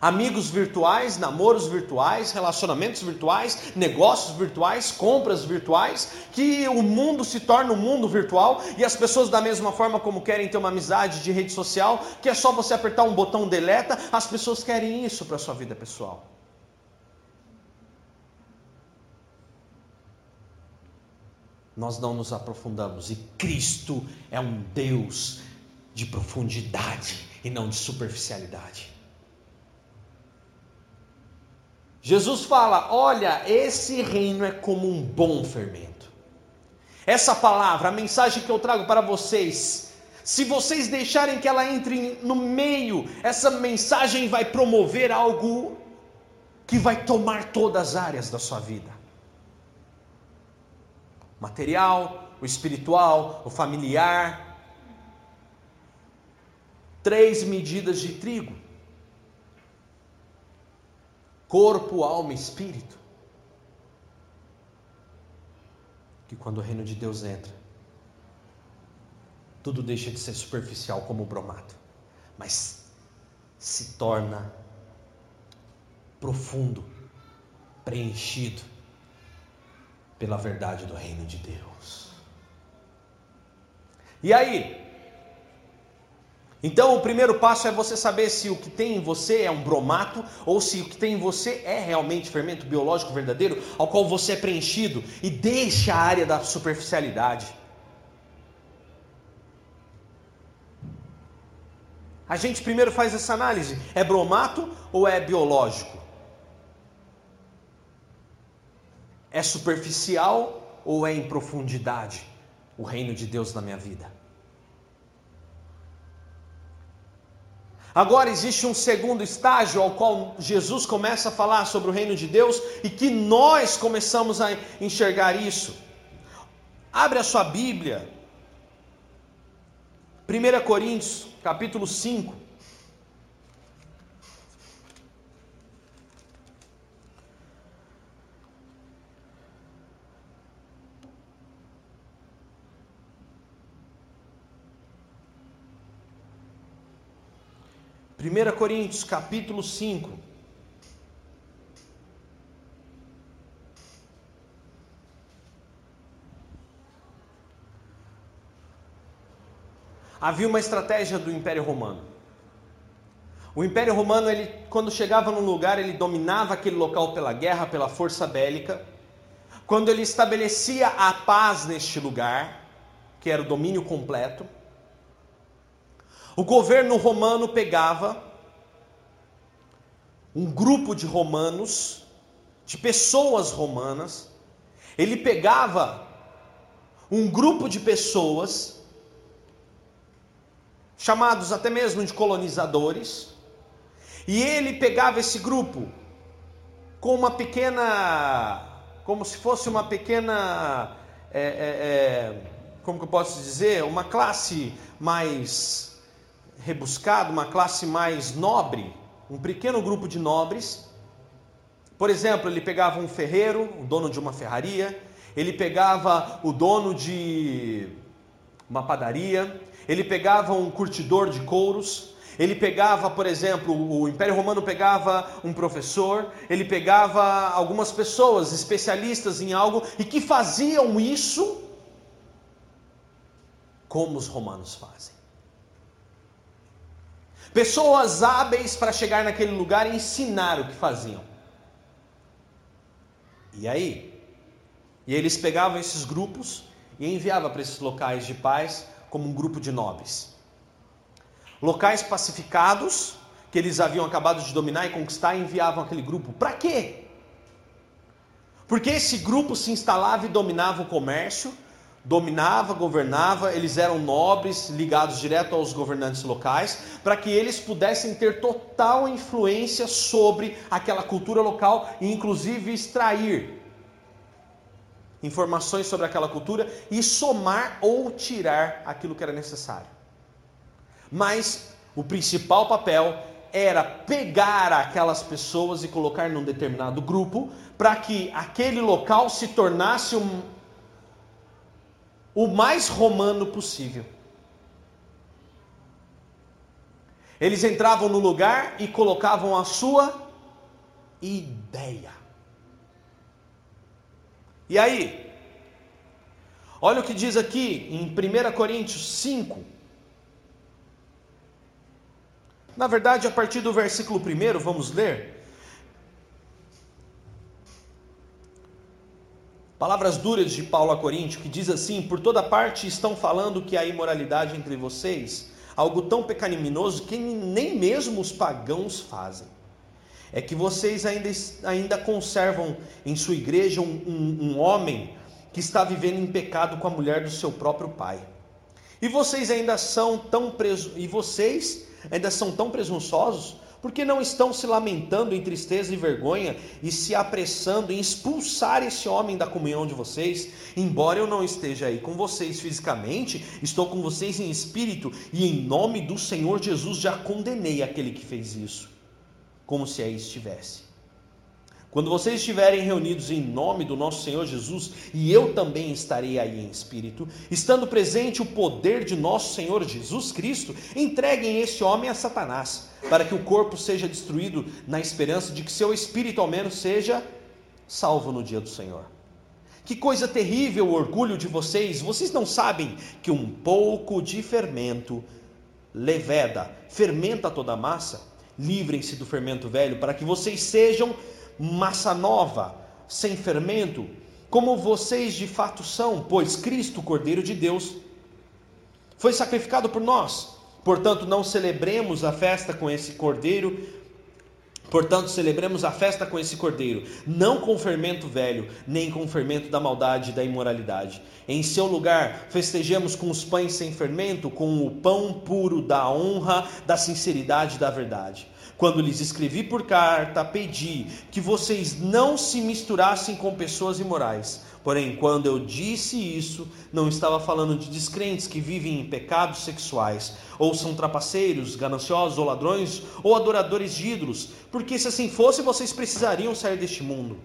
amigos 0.05 0.51
virtuais, 0.51 1.17
namoros 1.17 1.65
virtuais, 1.67 2.31
relacionamentos 2.31 3.01
virtuais, 3.01 3.73
negócios 3.75 4.37
virtuais, 4.37 4.91
compras 4.91 5.43
virtuais, 5.43 6.11
que 6.31 6.67
o 6.67 6.83
mundo 6.83 7.25
se 7.25 7.39
torna 7.39 7.73
um 7.73 7.75
mundo 7.75 8.07
virtual 8.07 8.61
e 8.77 8.85
as 8.85 8.95
pessoas 8.95 9.29
da 9.29 9.41
mesma 9.41 9.71
forma 9.71 9.99
como 9.99 10.21
querem 10.21 10.47
ter 10.47 10.57
uma 10.57 10.69
amizade 10.69 11.23
de 11.23 11.31
rede 11.31 11.51
social, 11.51 12.05
que 12.21 12.29
é 12.29 12.35
só 12.35 12.51
você 12.51 12.75
apertar 12.75 13.01
um 13.01 13.15
botão 13.15 13.47
deleta, 13.47 13.97
as 14.11 14.27
pessoas 14.27 14.63
querem 14.63 15.03
isso 15.03 15.25
para 15.25 15.39
sua 15.39 15.55
vida 15.55 15.73
pessoal. 15.73 16.27
Nós 21.75 21.97
não 21.97 22.13
nos 22.13 22.31
aprofundamos 22.31 23.09
e 23.09 23.15
Cristo 23.39 24.05
é 24.29 24.39
um 24.39 24.63
Deus 24.71 25.41
de 25.95 26.05
profundidade 26.05 27.27
e 27.43 27.49
não 27.49 27.67
de 27.67 27.75
superficialidade. 27.75 28.94
Jesus 32.05 32.43
fala: 32.43 32.93
olha, 32.93 33.41
esse 33.47 34.03
reino 34.03 34.45
é 34.45 34.51
como 34.51 34.87
um 34.87 35.01
bom 35.01 35.43
fermento. 35.43 36.11
Essa 37.03 37.33
palavra, 37.33 37.89
a 37.89 37.91
mensagem 37.91 38.43
que 38.43 38.49
eu 38.51 38.59
trago 38.59 38.85
para 38.85 39.01
vocês, 39.01 39.91
se 40.23 40.43
vocês 40.43 40.87
deixarem 40.87 41.39
que 41.39 41.47
ela 41.47 41.67
entre 41.67 42.19
no 42.21 42.35
meio, 42.35 43.09
essa 43.23 43.49
mensagem 43.49 44.27
vai 44.27 44.45
promover 44.45 45.11
algo 45.11 45.79
que 46.67 46.77
vai 46.77 47.05
tomar 47.05 47.45
todas 47.45 47.95
as 47.95 48.03
áreas 48.03 48.29
da 48.29 48.37
sua 48.37 48.59
vida: 48.59 48.91
material, 51.39 52.29
o 52.39 52.45
espiritual, 52.45 53.41
o 53.43 53.49
familiar. 53.49 54.59
Três 57.01 57.43
medidas 57.43 57.99
de 57.99 58.13
trigo 58.13 58.64
corpo, 61.47 62.03
alma 62.03 62.31
e 62.31 62.35
espírito. 62.35 62.97
Que 66.27 66.35
quando 66.35 66.57
o 66.57 66.61
reino 66.61 66.83
de 66.83 66.95
Deus 66.95 67.23
entra, 67.23 67.53
tudo 69.61 69.81
deixa 69.81 70.11
de 70.11 70.19
ser 70.19 70.33
superficial 70.33 71.01
como 71.01 71.23
o 71.23 71.25
bromato, 71.25 71.75
mas 72.37 72.85
se 73.57 73.93
torna 73.93 74.53
profundo, 76.19 76.83
preenchido 77.83 78.61
pela 80.17 80.37
verdade 80.37 80.85
do 80.85 80.93
reino 80.93 81.25
de 81.25 81.37
Deus. 81.37 82.11
E 84.23 84.33
aí, 84.33 84.84
então, 86.67 86.95
o 86.95 86.99
primeiro 86.99 87.35
passo 87.35 87.67
é 87.67 87.71
você 87.71 87.95
saber 87.95 88.27
se 88.27 88.49
o 88.49 88.55
que 88.55 88.71
tem 88.71 88.95
em 88.95 88.99
você 88.99 89.43
é 89.43 89.51
um 89.51 89.61
bromato 89.61 90.25
ou 90.47 90.59
se 90.59 90.81
o 90.81 90.89
que 90.89 90.97
tem 90.97 91.13
em 91.13 91.19
você 91.19 91.61
é 91.63 91.79
realmente 91.79 92.27
fermento 92.27 92.65
biológico 92.65 93.13
verdadeiro, 93.13 93.61
ao 93.77 93.87
qual 93.87 94.07
você 94.09 94.31
é 94.31 94.35
preenchido 94.35 95.03
e 95.21 95.29
deixa 95.29 95.93
a 95.93 95.97
área 95.97 96.25
da 96.25 96.43
superficialidade. 96.43 97.45
A 102.27 102.35
gente 102.35 102.63
primeiro 102.63 102.91
faz 102.91 103.13
essa 103.13 103.35
análise: 103.35 103.77
é 103.93 104.03
bromato 104.03 104.67
ou 104.91 105.07
é 105.07 105.19
biológico? 105.19 105.95
É 109.29 109.43
superficial 109.43 110.81
ou 110.83 111.05
é 111.05 111.13
em 111.13 111.27
profundidade 111.27 112.25
o 112.75 112.81
reino 112.81 113.13
de 113.13 113.27
Deus 113.27 113.53
na 113.53 113.61
minha 113.61 113.77
vida? 113.77 114.24
Agora 117.95 118.29
existe 118.29 118.67
um 118.67 118.73
segundo 118.73 119.23
estágio 119.23 119.81
ao 119.81 119.91
qual 119.91 120.35
Jesus 120.37 120.85
começa 120.85 121.29
a 121.29 121.31
falar 121.31 121.63
sobre 121.63 121.89
o 121.89 121.93
reino 121.93 122.13
de 122.13 122.27
Deus 122.27 122.61
e 122.83 122.89
que 122.89 123.09
nós 123.09 123.77
começamos 123.77 124.41
a 124.41 124.49
enxergar 124.81 125.41
isso. 125.41 125.73
Abre 126.91 127.19
a 127.19 127.23
sua 127.23 127.45
Bíblia. 127.45 128.05
1 130.27 130.65
Coríntios, 130.65 131.27
capítulo 131.41 131.87
5. 131.87 132.44
1 148.25 148.57
Coríntios 148.57 149.03
capítulo 149.03 149.61
5. 149.61 150.09
Havia 160.19 160.47
uma 160.47 160.59
estratégia 160.59 161.19
do 161.19 161.31
Império 161.31 161.61
Romano. 161.61 162.01
O 163.53 163.63
Império 163.63 163.93
Romano, 163.93 164.27
ele, 164.27 164.51
quando 164.71 164.89
chegava 164.89 165.31
num 165.31 165.45
lugar, 165.45 165.77
ele 165.77 165.93
dominava 165.93 166.55
aquele 166.55 166.75
local 166.75 167.13
pela 167.13 167.31
guerra, 167.31 167.67
pela 167.67 167.87
força 167.87 168.25
bélica, 168.25 168.83
quando 169.67 169.89
ele 169.89 170.01
estabelecia 170.01 170.87
a 170.87 171.13
paz 171.13 171.67
neste 171.67 171.99
lugar, 171.99 172.65
que 173.19 173.29
era 173.29 173.43
o 173.43 173.45
domínio 173.45 173.83
completo, 173.83 174.47
o 176.35 176.43
governo 176.43 176.97
romano 176.97 177.47
pegava 177.49 178.21
um 180.35 180.51
grupo 180.51 180.93
de 180.93 181.05
romanos, 181.05 182.03
de 182.65 182.77
pessoas 182.77 183.51
romanas, 183.51 184.29
ele 184.97 185.15
pegava 185.15 186.05
um 187.09 187.29
grupo 187.29 187.69
de 187.69 187.79
pessoas, 187.79 188.81
chamados 190.97 191.53
até 191.53 191.69
mesmo 191.69 192.03
de 192.03 192.11
colonizadores, 192.11 193.29
e 194.27 194.41
ele 194.41 194.73
pegava 194.73 195.21
esse 195.21 195.39
grupo 195.39 195.87
com 196.99 197.15
uma 197.15 197.31
pequena, 197.31 198.81
como 199.05 199.23
se 199.23 199.37
fosse 199.37 199.69
uma 199.69 199.85
pequena, 199.85 200.97
é, 201.31 201.41
é, 201.41 201.47
é, 201.47 202.41
como 202.83 202.99
que 202.99 203.05
eu 203.05 203.09
posso 203.09 203.41
dizer, 203.41 203.83
uma 203.83 204.03
classe 204.03 204.73
mais 204.99 205.94
rebuscada, 206.59 207.31
uma 207.31 207.45
classe 207.45 207.85
mais 207.85 208.35
nobre, 208.35 208.93
um 209.29 209.37
pequeno 209.37 209.81
grupo 209.81 210.07
de 210.07 210.19
nobres. 210.19 210.89
Por 211.97 212.09
exemplo, 212.09 212.49
ele 212.49 212.61
pegava 212.61 212.99
um 212.99 213.07
ferreiro, 213.07 213.69
o 213.79 213.85
dono 213.85 214.09
de 214.09 214.19
uma 214.19 214.33
ferraria, 214.33 215.01
ele 215.35 215.53
pegava 215.53 216.39
o 216.43 216.51
dono 216.51 216.93
de 216.93 217.87
uma 218.69 218.83
padaria, 218.83 219.61
ele 219.87 220.03
pegava 220.03 220.53
um 220.53 220.69
curtidor 220.69 221.29
de 221.29 221.41
couros, 221.41 222.15
ele 222.37 222.55
pegava, 222.55 223.09
por 223.09 223.25
exemplo, 223.25 223.73
o 223.73 224.09
Império 224.09 224.35
Romano 224.35 224.61
pegava 224.61 225.29
um 225.43 225.53
professor, 225.53 226.31
ele 226.49 226.65
pegava 226.65 227.49
algumas 227.49 227.91
pessoas 227.91 228.51
especialistas 228.51 229.41
em 229.41 229.53
algo 229.53 229.83
e 229.97 230.03
que 230.03 230.19
faziam 230.19 230.99
isso 230.99 231.63
como 233.87 234.17
os 234.17 234.27
romanos 234.27 234.75
fazem. 234.75 235.14
Pessoas 237.55 238.21
hábeis 238.21 238.75
para 238.75 238.91
chegar 238.91 239.23
naquele 239.23 239.51
lugar 239.51 239.87
e 239.87 239.95
ensinar 239.95 240.59
o 240.59 240.67
que 240.67 240.75
faziam. 240.75 241.23
E 243.53 243.65
aí? 243.65 244.21
E 245.07 245.15
eles 245.15 245.37
pegavam 245.37 245.79
esses 245.79 246.03
grupos 246.03 246.65
e 246.99 247.07
enviavam 247.15 247.49
para 247.49 247.61
esses 247.61 247.79
locais 247.79 248.27
de 248.27 248.33
paz 248.33 248.87
como 249.09 249.29
um 249.29 249.33
grupo 249.33 249.61
de 249.61 249.71
nobres. 249.71 250.35
Locais 251.61 252.03
pacificados 252.03 253.15
que 253.49 253.57
eles 253.57 253.79
haviam 253.79 254.05
acabado 254.05 254.43
de 254.43 254.53
dominar 254.53 254.87
e 254.87 254.89
conquistar, 254.89 255.37
enviavam 255.37 255.85
aquele 255.85 256.01
grupo. 256.01 256.33
Para 256.33 256.51
quê? 256.51 257.05
Porque 258.67 258.89
esse 258.89 259.19
grupo 259.19 259.55
se 259.55 259.71
instalava 259.71 260.25
e 260.25 260.29
dominava 260.29 260.81
o 260.81 260.87
comércio, 260.87 261.53
dominava, 262.05 262.73
governava, 262.73 263.51
eles 263.53 263.77
eram 263.77 263.97
nobres, 263.97 264.69
ligados 264.69 265.19
direto 265.19 265.55
aos 265.55 265.73
governantes 265.73 266.23
locais, 266.23 266.77
para 267.03 267.17
que 267.17 267.29
eles 267.31 267.59
pudessem 267.59 268.13
ter 268.13 268.39
total 268.39 269.07
influência 269.07 269.87
sobre 269.87 270.55
aquela 270.69 271.01
cultura 271.01 271.41
local 271.41 271.89
e 271.99 272.11
inclusive 272.13 272.71
extrair 272.71 273.61
informações 275.23 275.87
sobre 275.87 276.05
aquela 276.05 276.29
cultura 276.29 276.71
e 276.91 277.01
somar 277.01 277.79
ou 277.81 278.11
tirar 278.11 278.83
aquilo 278.85 279.15
que 279.15 279.23
era 279.23 279.33
necessário. 279.33 279.87
Mas 281.11 281.73
o 281.95 282.03
principal 282.03 282.67
papel 282.67 283.17
era 283.51 283.83
pegar 283.83 284.71
aquelas 284.73 285.23
pessoas 285.23 285.83
e 285.83 285.87
colocar 285.87 286.29
num 286.29 286.43
determinado 286.43 287.01
grupo 287.01 287.49
para 287.77 287.95
que 287.95 288.29
aquele 288.35 288.81
local 288.81 289.29
se 289.29 289.47
tornasse 289.49 290.15
um, 290.15 290.41
o 292.35 292.47
mais 292.47 292.89
romano 292.89 293.47
possível. 293.47 294.05
Eles 297.39 297.63
entravam 297.63 298.09
no 298.09 298.19
lugar 298.19 298.75
e 298.79 298.87
colocavam 298.87 299.57
a 299.57 299.63
sua 299.63 300.29
ideia. 301.21 302.11
E 304.69 304.77
aí? 304.77 305.31
Olha 306.81 306.99
o 306.99 307.03
que 307.03 307.13
diz 307.13 307.37
aqui 307.37 307.87
em 307.89 308.03
1 308.09 308.51
Coríntios 308.51 309.19
5. 309.21 309.63
Na 312.75 312.87
verdade, 312.87 313.27
a 313.27 313.31
partir 313.31 313.61
do 313.61 313.71
versículo 313.71 314.19
1, 314.19 314.59
vamos 314.59 314.91
ler. 314.91 315.44
Palavras 319.77 320.17
duras 320.17 320.53
de 320.53 320.63
Paulo 320.63 320.91
a 320.91 320.97
Coríntio, 320.97 321.41
que 321.41 321.49
diz 321.49 321.69
assim: 321.69 322.01
Por 322.01 322.21
toda 322.21 322.41
parte 322.41 322.87
estão 322.87 323.13
falando 323.13 323.61
que 323.61 323.75
há 323.75 323.85
imoralidade 323.85 324.55
entre 324.55 324.77
vocês, 324.77 325.49
algo 325.75 326.03
tão 326.03 326.23
pecaminoso 326.23 327.03
que 327.03 327.17
nem 327.17 327.77
mesmo 327.77 328.21
os 328.21 328.31
pagãos 328.31 329.01
fazem. 329.01 329.47
É 330.31 330.41
que 330.41 330.55
vocês 330.55 331.05
ainda, 331.05 331.29
ainda 331.63 331.97
conservam 331.97 332.77
em 333.05 333.17
sua 333.17 333.35
igreja 333.35 333.81
um, 333.81 334.01
um, 334.07 334.37
um 334.41 334.59
homem 334.59 335.13
que 335.51 335.59
está 335.59 335.83
vivendo 335.83 336.19
em 336.19 336.27
pecado 336.27 336.77
com 336.77 336.87
a 336.87 336.91
mulher 336.91 337.23
do 337.23 337.29
seu 337.29 337.51
próprio 337.51 337.89
pai. 337.89 338.19
E 339.01 339.09
vocês 339.09 339.51
ainda 339.51 339.77
são 339.77 340.17
tão 340.17 340.55
e 340.95 341.05
vocês 341.05 341.85
ainda 342.09 342.31
são 342.31 342.51
tão 342.51 342.69
presunçosos 342.69 343.57
porque 343.85 344.03
não 344.03 344.19
estão 344.19 344.51
se 344.51 344.65
lamentando 344.65 345.35
em 345.35 345.43
tristeza 345.43 345.93
e 345.93 345.95
vergonha 345.95 346.57
e 346.81 346.91
se 346.91 347.13
apressando 347.13 347.91
em 347.91 347.99
expulsar 347.99 348.81
esse 348.81 349.07
homem 349.07 349.37
da 349.37 349.45
comunhão 349.45 349.85
de 349.85 349.93
vocês? 349.93 350.49
Embora 350.75 351.19
eu 351.19 351.27
não 351.27 351.43
esteja 351.43 351.85
aí 351.85 351.99
com 351.99 352.13
vocês 352.13 352.59
fisicamente, 352.59 353.45
estou 353.61 353.85
com 353.85 354.01
vocês 354.01 354.39
em 354.39 354.49
espírito 354.49 355.11
e 355.31 355.45
em 355.45 355.61
nome 355.61 356.01
do 356.01 356.17
Senhor 356.17 356.59
Jesus 356.63 356.97
já 356.97 357.15
condenei 357.15 357.83
aquele 357.83 358.09
que 358.09 358.25
fez 358.25 358.55
isso, 358.55 358.89
como 359.67 359.85
se 359.85 360.01
aí 360.01 360.15
estivesse. 360.15 360.84
Quando 361.95 362.09
vocês 362.09 362.41
estiverem 362.41 362.81
reunidos 362.81 363.31
em 363.31 363.39
nome 363.39 363.85
do 363.85 363.95
nosso 363.95 364.21
Senhor 364.21 364.45
Jesus, 364.45 364.91
e 365.13 365.31
eu 365.31 365.53
também 365.53 365.93
estarei 365.93 366.37
aí 366.37 366.59
em 366.59 366.69
espírito, 366.69 367.25
estando 367.49 367.87
presente 367.87 368.41
o 368.41 368.45
poder 368.45 369.05
de 369.05 369.15
nosso 369.15 369.55
Senhor 369.55 369.81
Jesus 369.81 370.33
Cristo, 370.33 370.75
entreguem 370.93 371.61
esse 371.61 371.85
homem 371.85 372.09
a 372.09 372.13
Satanás, 372.13 372.89
para 373.09 373.23
que 373.23 373.33
o 373.33 373.45
corpo 373.45 373.77
seja 373.77 374.09
destruído, 374.09 374.65
na 374.85 374.99
esperança 374.99 375.53
de 375.53 375.63
que 375.63 375.71
seu 375.71 375.93
espírito 375.93 376.41
ao 376.41 376.49
menos 376.49 376.73
seja 376.73 377.23
salvo 377.87 378.29
no 378.33 378.43
dia 378.43 378.59
do 378.59 378.67
Senhor. 378.67 379.05
Que 379.85 379.95
coisa 379.95 380.27
terrível 380.27 380.89
o 380.89 380.93
orgulho 380.93 381.37
de 381.37 381.47
vocês! 381.47 382.01
Vocês 382.01 382.29
não 382.29 382.45
sabem 382.45 382.97
que 383.23 383.31
um 383.31 383.49
pouco 383.49 384.21
de 384.21 384.43
fermento 384.43 385.23
leveda, 385.93 386.69
fermenta 386.89 387.49
toda 387.49 387.71
a 387.71 387.77
massa? 387.77 388.21
Livrem-se 388.59 389.15
do 389.15 389.25
fermento 389.25 389.69
velho, 389.69 389.97
para 389.97 390.13
que 390.13 390.25
vocês 390.25 390.59
sejam 390.59 391.15
massa 391.59 392.13
nova, 392.13 392.75
sem 393.07 393.35
fermento, 393.35 394.07
como 394.49 394.77
vocês 394.77 395.33
de 395.33 395.47
fato 395.47 395.83
são, 395.83 396.23
pois 396.23 396.55
Cristo, 396.55 397.01
Cordeiro 397.01 397.43
de 397.43 397.53
Deus, 397.53 397.95
foi 399.17 399.33
sacrificado 399.33 399.89
por 399.89 400.01
nós. 400.01 400.55
Portanto, 400.83 401.25
não 401.25 401.43
celebremos 401.43 402.23
a 402.23 402.31
festa 402.31 402.73
com 402.73 402.89
esse 402.89 403.13
cordeiro, 403.13 403.85
Portanto, 404.89 405.29
celebremos 405.29 405.83
a 405.83 405.91
festa 405.91 406.25
com 406.25 406.37
esse 406.39 406.55
cordeiro, 406.55 407.03
não 407.25 407.59
com 407.59 407.77
fermento 407.77 408.27
velho, 408.27 408.67
nem 408.87 409.09
com 409.09 409.27
fermento 409.27 409.69
da 409.69 409.79
maldade 409.79 410.31
e 410.31 410.33
da 410.33 410.43
imoralidade. 410.43 411.21
Em 411.47 411.63
seu 411.63 411.85
lugar, 411.85 412.47
festejemos 412.49 413.15
com 413.15 413.29
os 413.29 413.43
pães 413.43 413.73
sem 413.73 413.91
fermento, 413.91 414.49
com 414.49 414.85
o 414.85 414.91
pão 414.91 415.41
puro 415.45 415.81
da 415.81 416.09
honra, 416.09 416.67
da 416.85 416.97
sinceridade 416.97 417.75
e 417.75 417.79
da 417.79 417.89
verdade. 417.89 418.47
Quando 418.77 419.01
lhes 419.01 419.21
escrevi 419.21 419.63
por 419.63 419.83
carta, 419.83 420.43
pedi 420.43 421.07
que 421.31 421.39
vocês 421.39 421.97
não 421.99 422.37
se 422.37 422.59
misturassem 422.59 423.35
com 423.35 423.55
pessoas 423.55 423.99
imorais. 423.99 424.61
Porém, 424.83 425.15
quando 425.15 425.47
eu 425.47 425.59
disse 425.59 426.17
isso, 426.17 426.67
não 426.91 427.07
estava 427.07 427.39
falando 427.39 427.77
de 427.77 427.89
descrentes 427.89 428.47
que 428.47 428.59
vivem 428.59 428.99
em 428.99 429.05
pecados 429.05 429.63
sexuais, 429.63 430.33
ou 430.59 430.75
são 430.75 430.93
trapaceiros, 430.93 431.75
gananciosos 431.75 432.37
ou 432.37 432.45
ladrões, 432.45 433.01
ou 433.23 433.33
adoradores 433.33 433.95
de 433.95 434.09
ídolos, 434.09 434.49
porque 434.71 434.99
se 434.99 435.07
assim 435.07 435.29
fosse, 435.29 435.61
vocês 435.61 435.91
precisariam 435.91 436.53
sair 436.53 436.77
deste 436.77 437.01
mundo. 437.01 437.37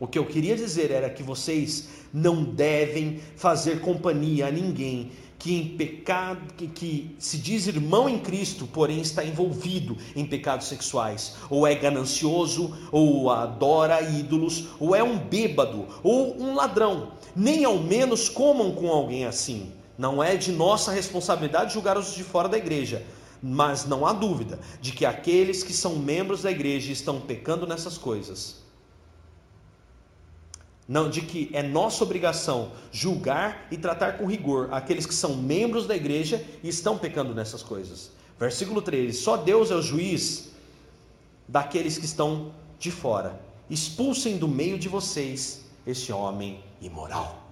O 0.00 0.06
que 0.06 0.18
eu 0.18 0.24
queria 0.24 0.56
dizer 0.56 0.92
era 0.92 1.10
que 1.10 1.24
vocês 1.24 1.88
não 2.14 2.44
devem 2.44 3.20
fazer 3.36 3.80
companhia 3.80 4.46
a 4.46 4.50
ninguém 4.50 5.10
que 5.38 5.54
em 5.54 5.76
pecado, 5.76 6.52
que, 6.56 6.66
que, 6.66 7.16
se 7.18 7.38
diz 7.38 7.68
irmão 7.68 8.08
em 8.08 8.18
Cristo, 8.18 8.66
porém 8.66 9.00
está 9.00 9.24
envolvido 9.24 9.96
em 10.16 10.26
pecados 10.26 10.66
sexuais, 10.66 11.36
ou 11.48 11.66
é 11.66 11.74
ganancioso, 11.74 12.76
ou 12.90 13.30
adora 13.30 14.02
ídolos, 14.02 14.68
ou 14.80 14.96
é 14.96 15.02
um 15.02 15.16
bêbado, 15.16 15.86
ou 16.02 16.36
um 16.40 16.54
ladrão. 16.54 17.12
Nem 17.36 17.64
ao 17.64 17.78
menos 17.78 18.28
comam 18.28 18.72
com 18.72 18.88
alguém 18.88 19.24
assim. 19.24 19.72
Não 19.96 20.22
é 20.22 20.36
de 20.36 20.50
nossa 20.50 20.90
responsabilidade 20.90 21.74
julgar 21.74 21.96
os 21.96 22.14
de 22.14 22.24
fora 22.24 22.48
da 22.48 22.58
igreja, 22.58 23.04
mas 23.40 23.84
não 23.86 24.06
há 24.06 24.12
dúvida 24.12 24.58
de 24.80 24.92
que 24.92 25.04
aqueles 25.04 25.62
que 25.62 25.72
são 25.72 25.96
membros 25.96 26.42
da 26.42 26.50
igreja 26.50 26.92
estão 26.92 27.20
pecando 27.20 27.66
nessas 27.66 27.96
coisas. 27.96 28.67
Não 30.88 31.10
de 31.10 31.20
que 31.20 31.50
é 31.52 31.62
nossa 31.62 32.02
obrigação 32.02 32.72
julgar 32.90 33.68
e 33.70 33.76
tratar 33.76 34.16
com 34.16 34.24
rigor 34.24 34.70
aqueles 34.72 35.04
que 35.04 35.14
são 35.14 35.36
membros 35.36 35.86
da 35.86 35.94
igreja 35.94 36.42
e 36.62 36.68
estão 36.70 36.96
pecando 36.96 37.34
nessas 37.34 37.62
coisas. 37.62 38.10
Versículo 38.40 38.80
13: 38.80 39.12
Só 39.12 39.36
Deus 39.36 39.70
é 39.70 39.74
o 39.74 39.82
juiz 39.82 40.50
daqueles 41.46 41.98
que 41.98 42.06
estão 42.06 42.52
de 42.78 42.90
fora. 42.90 43.38
Expulsem 43.68 44.38
do 44.38 44.48
meio 44.48 44.78
de 44.78 44.88
vocês 44.88 45.66
esse 45.86 46.10
homem 46.10 46.64
imoral. 46.80 47.44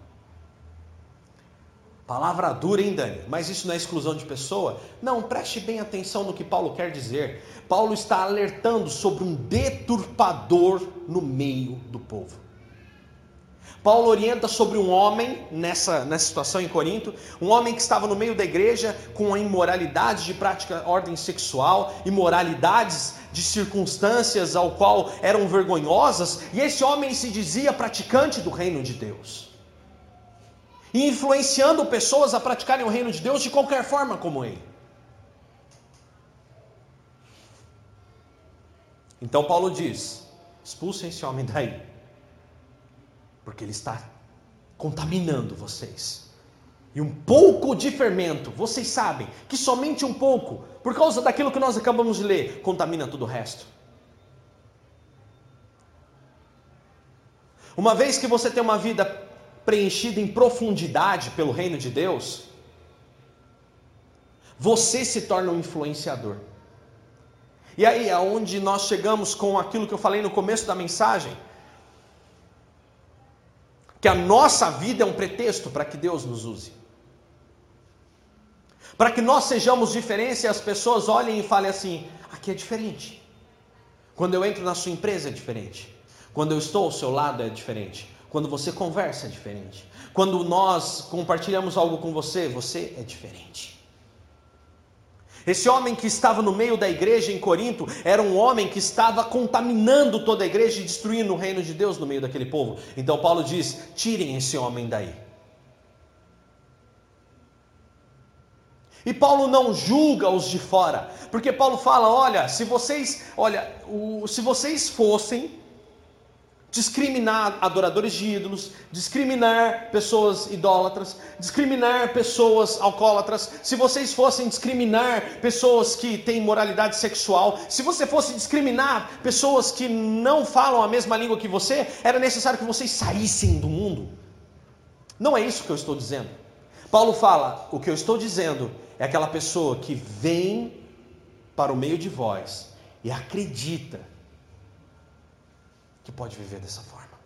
Palavra 2.06 2.52
dura, 2.52 2.80
hein, 2.80 2.94
Dani? 2.94 3.20
Mas 3.28 3.50
isso 3.50 3.66
não 3.66 3.74
é 3.74 3.76
exclusão 3.76 4.14
de 4.14 4.24
pessoa? 4.24 4.80
Não, 5.02 5.20
preste 5.20 5.60
bem 5.60 5.80
atenção 5.80 6.22
no 6.22 6.32
que 6.32 6.44
Paulo 6.44 6.74
quer 6.74 6.90
dizer. 6.90 7.42
Paulo 7.68 7.92
está 7.92 8.22
alertando 8.22 8.88
sobre 8.88 9.24
um 9.24 9.34
deturpador 9.34 10.86
no 11.08 11.20
meio 11.20 11.72
do 11.90 11.98
povo. 11.98 12.45
Paulo 13.86 14.08
orienta 14.08 14.48
sobre 14.48 14.76
um 14.76 14.90
homem 14.90 15.46
nessa, 15.48 16.04
nessa 16.04 16.26
situação 16.26 16.60
em 16.60 16.66
Corinto, 16.66 17.14
um 17.40 17.50
homem 17.50 17.72
que 17.72 17.80
estava 17.80 18.08
no 18.08 18.16
meio 18.16 18.34
da 18.34 18.42
igreja 18.42 18.98
com 19.14 19.32
a 19.32 19.38
imoralidade 19.38 20.24
de 20.24 20.34
prática 20.34 20.82
ordem 20.86 21.14
sexual, 21.14 21.94
imoralidades 22.04 23.14
de 23.32 23.42
circunstâncias 23.42 24.56
ao 24.56 24.72
qual 24.72 25.12
eram 25.22 25.46
vergonhosas, 25.46 26.42
e 26.52 26.60
esse 26.60 26.82
homem 26.82 27.14
se 27.14 27.30
dizia 27.30 27.72
praticante 27.72 28.40
do 28.40 28.50
reino 28.50 28.82
de 28.82 28.92
Deus. 28.92 29.50
E 30.92 31.06
influenciando 31.06 31.86
pessoas 31.86 32.34
a 32.34 32.40
praticarem 32.40 32.84
o 32.84 32.88
reino 32.88 33.12
de 33.12 33.20
Deus 33.20 33.40
de 33.40 33.50
qualquer 33.50 33.84
forma 33.84 34.16
como 34.16 34.44
ele. 34.44 34.62
Então 39.22 39.44
Paulo 39.44 39.70
diz: 39.70 40.26
expulsem 40.64 41.10
esse 41.10 41.24
homem 41.24 41.44
daí 41.44 41.95
porque 43.46 43.62
ele 43.62 43.70
está 43.70 44.02
contaminando 44.76 45.54
vocês. 45.54 46.28
E 46.92 47.00
um 47.00 47.14
pouco 47.14 47.76
de 47.76 47.92
fermento, 47.92 48.50
vocês 48.50 48.88
sabem 48.88 49.28
que 49.48 49.56
somente 49.56 50.04
um 50.04 50.12
pouco, 50.12 50.64
por 50.82 50.92
causa 50.96 51.22
daquilo 51.22 51.52
que 51.52 51.60
nós 51.60 51.76
acabamos 51.76 52.16
de 52.16 52.24
ler, 52.24 52.60
contamina 52.60 53.06
todo 53.06 53.22
o 53.22 53.24
resto. 53.24 53.64
Uma 57.76 57.94
vez 57.94 58.18
que 58.18 58.26
você 58.26 58.50
tem 58.50 58.60
uma 58.60 58.76
vida 58.76 59.04
preenchida 59.64 60.20
em 60.20 60.26
profundidade 60.26 61.30
pelo 61.30 61.52
reino 61.52 61.78
de 61.78 61.88
Deus, 61.88 62.46
você 64.58 65.04
se 65.04 65.22
torna 65.22 65.52
um 65.52 65.60
influenciador. 65.60 66.36
E 67.78 67.86
aí 67.86 68.08
é 68.08 68.18
onde 68.18 68.58
nós 68.58 68.88
chegamos 68.88 69.36
com 69.36 69.56
aquilo 69.56 69.86
que 69.86 69.94
eu 69.94 69.98
falei 69.98 70.20
no 70.20 70.30
começo 70.30 70.66
da 70.66 70.74
mensagem 70.74 71.45
que 74.00 74.08
a 74.08 74.14
nossa 74.14 74.70
vida 74.70 75.02
é 75.02 75.06
um 75.06 75.12
pretexto 75.12 75.70
para 75.70 75.84
que 75.84 75.96
Deus 75.96 76.24
nos 76.24 76.44
use. 76.44 76.72
Para 78.96 79.10
que 79.10 79.20
nós 79.20 79.44
sejamos 79.44 79.92
diferentes 79.92 80.44
e 80.44 80.48
as 80.48 80.60
pessoas 80.60 81.08
olhem 81.08 81.40
e 81.40 81.42
falem 81.42 81.70
assim: 81.70 82.06
aqui 82.32 82.50
é 82.50 82.54
diferente. 82.54 83.22
Quando 84.14 84.34
eu 84.34 84.44
entro 84.44 84.64
na 84.64 84.74
sua 84.74 84.92
empresa 84.92 85.28
é 85.28 85.32
diferente. 85.32 85.94
Quando 86.32 86.52
eu 86.52 86.58
estou 86.58 86.84
ao 86.84 86.92
seu 86.92 87.10
lado 87.10 87.42
é 87.42 87.48
diferente. 87.48 88.08
Quando 88.30 88.48
você 88.48 88.72
conversa 88.72 89.26
é 89.26 89.30
diferente. 89.30 89.86
Quando 90.12 90.42
nós 90.44 91.02
compartilhamos 91.02 91.76
algo 91.76 91.98
com 91.98 92.12
você, 92.12 92.48
você 92.48 92.94
é 92.98 93.02
diferente. 93.02 93.75
Esse 95.46 95.68
homem 95.68 95.94
que 95.94 96.06
estava 96.06 96.42
no 96.42 96.52
meio 96.52 96.76
da 96.76 96.88
igreja 96.88 97.30
em 97.30 97.38
Corinto 97.38 97.86
era 98.04 98.20
um 98.20 98.36
homem 98.36 98.68
que 98.68 98.80
estava 98.80 99.22
contaminando 99.22 100.24
toda 100.24 100.42
a 100.42 100.46
igreja 100.46 100.80
e 100.80 100.84
destruindo 100.84 101.32
o 101.32 101.36
reino 101.36 101.62
de 101.62 101.72
Deus 101.72 101.98
no 101.98 102.06
meio 102.06 102.20
daquele 102.20 102.46
povo. 102.46 102.78
Então 102.96 103.18
Paulo 103.18 103.44
diz: 103.44 103.78
tirem 103.94 104.36
esse 104.36 104.56
homem 104.56 104.88
daí. 104.88 105.14
E 109.04 109.14
Paulo 109.14 109.46
não 109.46 109.72
julga 109.72 110.28
os 110.28 110.50
de 110.50 110.58
fora, 110.58 111.10
porque 111.30 111.52
Paulo 111.52 111.78
fala: 111.78 112.08
olha, 112.08 112.48
se 112.48 112.64
vocês, 112.64 113.26
olha, 113.36 113.72
o, 113.86 114.26
se 114.26 114.40
vocês 114.40 114.88
fossem 114.88 115.64
discriminar 116.76 117.58
adoradores 117.60 118.12
de 118.12 118.26
ídolos, 118.36 118.70
discriminar 118.92 119.90
pessoas 119.90 120.46
idólatras, 120.52 121.16
discriminar 121.40 122.12
pessoas 122.12 122.80
alcoólatras, 122.80 123.50
se 123.62 123.74
vocês 123.74 124.12
fossem 124.12 124.48
discriminar 124.48 125.40
pessoas 125.40 125.96
que 125.96 126.16
têm 126.18 126.40
moralidade 126.40 126.96
sexual, 126.96 127.58
se 127.68 127.82
você 127.82 128.06
fosse 128.06 128.34
discriminar 128.34 129.20
pessoas 129.22 129.72
que 129.72 129.88
não 129.88 130.46
falam 130.46 130.82
a 130.82 130.88
mesma 130.88 131.16
língua 131.16 131.38
que 131.38 131.48
você, 131.48 131.86
era 132.04 132.18
necessário 132.18 132.58
que 132.58 132.64
vocês 132.64 132.90
saíssem 132.90 133.58
do 133.58 133.68
mundo. 133.68 134.08
Não 135.18 135.36
é 135.36 135.40
isso 135.40 135.64
que 135.64 135.70
eu 135.70 135.76
estou 135.76 135.96
dizendo. 135.96 136.28
Paulo 136.90 137.12
fala: 137.12 137.68
o 137.72 137.80
que 137.80 137.90
eu 137.90 137.94
estou 137.94 138.16
dizendo 138.16 138.70
é 138.98 139.04
aquela 139.04 139.26
pessoa 139.26 139.76
que 139.76 139.94
vem 139.94 140.80
para 141.56 141.72
o 141.72 141.76
meio 141.76 141.96
de 141.96 142.08
vós 142.08 142.68
e 143.02 143.10
acredita 143.10 144.00
que 146.06 146.12
pode 146.12 146.36
viver 146.36 146.60
dessa 146.60 146.82
forma. 146.82 147.18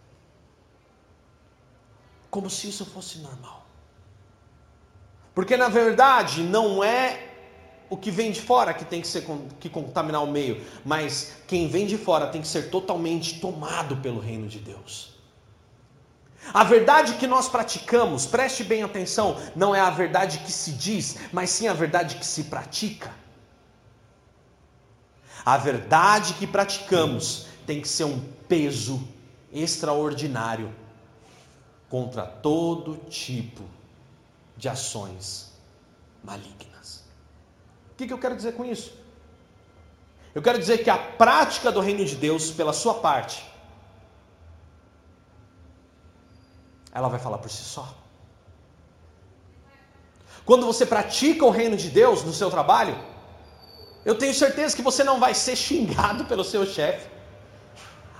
Como 2.30 2.48
se 2.48 2.66
isso 2.70 2.86
fosse 2.86 3.18
normal. 3.18 3.66
Porque 5.34 5.54
na 5.54 5.68
verdade 5.68 6.42
não 6.42 6.82
é 6.82 7.28
o 7.90 7.96
que 7.96 8.10
vem 8.10 8.32
de 8.32 8.40
fora 8.40 8.72
que 8.72 8.86
tem 8.86 9.02
que 9.02 9.06
ser 9.06 9.22
que 9.58 9.68
contaminar 9.68 10.22
o 10.22 10.30
meio, 10.30 10.64
mas 10.82 11.36
quem 11.46 11.68
vem 11.68 11.86
de 11.86 11.98
fora 11.98 12.28
tem 12.28 12.40
que 12.40 12.48
ser 12.48 12.70
totalmente 12.70 13.38
tomado 13.38 13.98
pelo 13.98 14.18
reino 14.18 14.48
de 14.48 14.60
Deus. 14.60 15.12
A 16.54 16.64
verdade 16.64 17.14
que 17.16 17.26
nós 17.26 17.50
praticamos, 17.50 18.24
preste 18.24 18.64
bem 18.64 18.82
atenção, 18.82 19.36
não 19.54 19.74
é 19.74 19.80
a 19.80 19.90
verdade 19.90 20.38
que 20.38 20.50
se 20.50 20.72
diz, 20.72 21.18
mas 21.30 21.50
sim 21.50 21.68
a 21.68 21.74
verdade 21.74 22.16
que 22.16 22.24
se 22.24 22.44
pratica. 22.44 23.12
A 25.44 25.58
verdade 25.58 26.32
que 26.34 26.46
praticamos 26.46 27.49
tem 27.66 27.80
que 27.80 27.88
ser 27.88 28.04
um 28.04 28.20
peso 28.48 29.06
extraordinário 29.52 30.72
contra 31.88 32.24
todo 32.24 32.96
tipo 33.08 33.64
de 34.56 34.68
ações 34.68 35.52
malignas. 36.22 37.04
O 37.92 37.94
que, 37.96 38.12
eu 38.12 38.18
quero 38.18 38.36
dizer 38.36 38.52
com 38.52 38.64
isso? 38.64 38.92
Eu 40.34 40.40
quero 40.40 40.58
dizer 40.58 40.84
que 40.84 40.90
a 40.90 40.96
prática 40.96 41.72
do 41.72 41.80
reino 41.80 42.04
de 42.04 42.14
Deus, 42.14 42.50
pela 42.50 42.72
sua 42.72 42.94
parte, 42.94 43.44
ela 46.92 47.08
vai 47.08 47.18
falar 47.18 47.38
por 47.38 47.50
si 47.50 47.62
só. 47.62 47.94
Quando 50.44 50.66
você 50.66 50.86
pratica 50.86 51.44
o 51.44 51.50
reino 51.50 51.76
de 51.76 51.90
Deus 51.90 52.24
no 52.24 52.32
seu 52.32 52.50
trabalho, 52.50 52.96
eu 54.04 54.16
tenho 54.16 54.34
certeza 54.34 54.74
que 54.74 54.82
você 54.82 55.04
não 55.04 55.20
vai 55.20 55.34
ser 55.34 55.56
xingado 55.56 56.24
pelo 56.24 56.44
seu 56.44 56.64
chefe. 56.64 57.08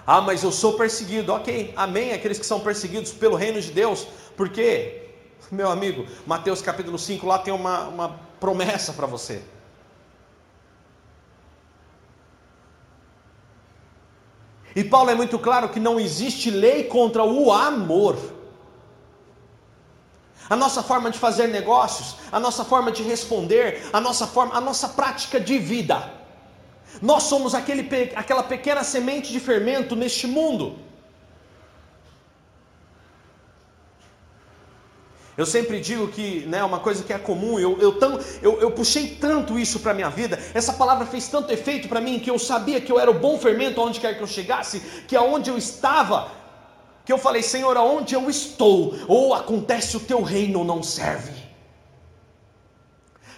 Ah, 0.06 0.20
mas 0.20 0.42
eu 0.42 0.52
sou 0.52 0.74
perseguido. 0.74 1.32
Ok, 1.32 1.72
amém. 1.76 2.12
Aqueles 2.12 2.38
que 2.38 2.46
são 2.46 2.60
perseguidos 2.60 3.12
pelo 3.12 3.36
reino 3.36 3.60
de 3.60 3.70
Deus, 3.70 4.06
porque, 4.36 5.10
meu 5.50 5.70
amigo, 5.70 6.06
Mateus 6.26 6.62
capítulo 6.62 6.98
5 6.98 7.26
lá 7.26 7.38
tem 7.38 7.52
uma, 7.52 7.88
uma 7.88 8.20
promessa 8.40 8.92
para 8.92 9.06
você. 9.06 9.42
E 14.74 14.84
Paulo 14.84 15.10
é 15.10 15.14
muito 15.14 15.38
claro 15.38 15.68
que 15.68 15.80
não 15.80 15.98
existe 15.98 16.50
lei 16.50 16.84
contra 16.84 17.24
o 17.24 17.52
amor. 17.52 18.16
A 20.48 20.56
nossa 20.56 20.82
forma 20.82 21.10
de 21.10 21.18
fazer 21.18 21.48
negócios, 21.48 22.16
a 22.32 22.40
nossa 22.40 22.64
forma 22.64 22.90
de 22.90 23.02
responder, 23.02 23.88
a 23.92 24.00
nossa 24.00 24.26
forma, 24.26 24.54
a 24.54 24.60
nossa 24.60 24.88
prática 24.88 25.38
de 25.40 25.58
vida. 25.58 26.19
Nós 27.00 27.24
somos 27.24 27.54
aquele, 27.54 27.88
aquela 28.14 28.42
pequena 28.42 28.82
semente 28.82 29.32
de 29.32 29.40
fermento 29.40 29.96
neste 29.96 30.26
mundo. 30.26 30.78
Eu 35.40 35.46
sempre 35.46 35.80
digo 35.80 36.08
que 36.08 36.40
né, 36.40 36.62
uma 36.62 36.80
coisa 36.80 37.02
que 37.02 37.14
é 37.14 37.18
comum, 37.18 37.58
eu, 37.58 37.78
eu, 37.80 37.98
tão, 37.98 38.20
eu, 38.42 38.60
eu 38.60 38.72
puxei 38.72 39.16
tanto 39.18 39.58
isso 39.58 39.80
para 39.80 39.92
a 39.92 39.94
minha 39.94 40.10
vida, 40.10 40.38
essa 40.52 40.74
palavra 40.74 41.06
fez 41.06 41.28
tanto 41.28 41.50
efeito 41.50 41.88
para 41.88 41.98
mim, 41.98 42.18
que 42.18 42.30
eu 42.30 42.38
sabia 42.38 42.78
que 42.78 42.92
eu 42.92 43.00
era 43.00 43.10
o 43.10 43.18
bom 43.18 43.38
fermento 43.38 43.80
aonde 43.80 44.00
quer 44.00 44.18
que 44.18 44.22
eu 44.22 44.26
chegasse, 44.26 44.80
que 45.08 45.16
aonde 45.16 45.48
eu 45.48 45.56
estava, 45.56 46.30
que 47.06 47.12
eu 47.12 47.16
falei, 47.16 47.42
Senhor, 47.42 47.74
aonde 47.74 48.14
eu 48.14 48.28
estou, 48.28 48.94
ou 49.08 49.32
acontece 49.32 49.96
o 49.96 50.00
teu 50.00 50.20
reino 50.20 50.58
ou 50.58 50.64
não 50.64 50.82
serve. 50.82 51.39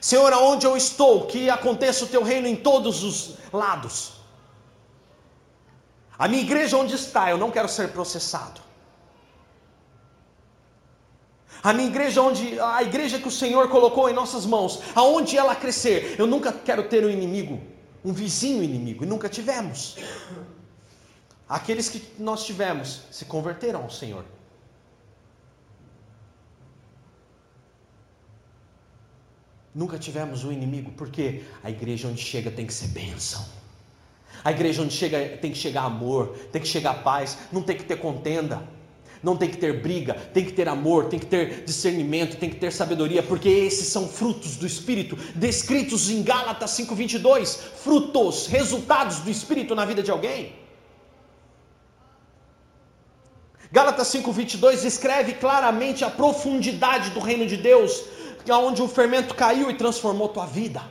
Senhor, 0.03 0.33
aonde 0.33 0.67
eu 0.67 0.77
estou, 0.77 1.27
que 1.29 1.49
aconteça 1.49 2.05
o 2.05 2.09
teu 2.09 2.25
reino 2.25 2.49
em 2.49 2.57
todos 2.57 3.05
os 3.05 3.37
lados. 3.53 4.15
A 6.19 6.27
minha 6.27 6.43
igreja 6.43 6.77
onde 6.77 6.97
está, 6.97 7.31
eu 7.31 7.38
não 7.38 7.53
quero 7.53 7.69
ser 7.69 7.91
processado. 7.93 8.61
A 11.62 11.73
minha 11.73 11.88
igreja 11.88 12.21
onde 12.21 12.59
a 12.59 12.83
igreja 12.83 13.21
que 13.21 13.29
o 13.29 13.31
Senhor 13.31 13.69
colocou 13.69 14.11
em 14.11 14.12
nossas 14.12 14.45
mãos, 14.45 14.81
aonde 14.93 15.38
ela 15.38 15.55
crescer, 15.55 16.17
eu 16.19 16.27
nunca 16.27 16.53
quero 16.53 16.88
ter 16.88 17.05
um 17.07 17.09
inimigo, 17.09 17.62
um 18.05 18.12
vizinho 18.12 18.61
inimigo, 18.61 19.05
e 19.05 19.07
nunca 19.07 19.29
tivemos. 19.29 19.97
Aqueles 21.49 21.88
que 21.88 22.03
nós 22.19 22.45
tivemos 22.45 23.03
se 23.12 23.25
converteram 23.25 23.85
ao 23.85 23.91
Senhor. 23.91 24.25
Nunca 29.75 29.99
tivemos 29.99 30.45
um 30.45 30.53
inimigo, 30.53 30.93
porque 30.93 31.43
a 31.63 31.71
igreja 31.71 32.09
onde 32.09 32.21
chega 32.21 32.51
tem 32.51 32.67
que 32.67 32.75
ser 32.75 32.89
bênção. 32.89 33.45
A 34.45 34.51
igreja 34.51 34.83
onde 34.83 34.93
chega 34.93 35.39
tem 35.41 35.53
que 35.53 35.59
chegar 35.59 35.85
amor, 35.85 36.37
tem 36.51 36.61
que 36.61 36.69
chegar 36.69 37.03
paz, 37.03 37.39
não 37.51 37.63
tem 37.63 37.77
que 37.77 37.85
ter 37.85 37.97
contenda, 37.97 38.63
não 39.23 39.37
tem 39.37 39.49
que 39.49 39.57
ter 39.57 39.81
briga, 39.81 40.15
tem 40.15 40.45
que 40.45 40.53
ter 40.53 40.69
amor, 40.69 41.07
tem 41.07 41.19
que 41.19 41.27
ter 41.27 41.65
discernimento, 41.65 42.37
tem 42.37 42.51
que 42.51 42.57
ter 42.57 42.73
sabedoria, 42.73 43.23
porque 43.23 43.49
esses 43.49 43.87
são 43.87 44.09
frutos 44.09 44.57
do 44.57 44.67
Espírito, 44.67 45.17
descritos 45.35 46.11
em 46.11 46.23
Gálatas 46.23 46.73
5,22. 46.73 47.57
Frutos, 47.57 48.47
resultados 48.49 49.21
do 49.21 49.31
Espírito 49.31 49.75
na 49.75 49.85
vida 49.85 50.03
de 50.03 50.11
alguém. 50.11 50.61
Gálatas 53.71 54.09
5,22 54.09 54.83
descreve 54.83 55.33
claramente 55.35 56.05
a 56.05 56.11
profundidade 56.11 57.11
do 57.11 57.21
reino 57.21 57.47
de 57.47 57.57
Deus, 57.57 58.05
onde 58.50 58.83
o 58.83 58.88
fermento 58.88 59.35
caiu 59.35 59.70
e 59.70 59.74
transformou 59.74 60.28
tua 60.28 60.46
vida. 60.46 60.83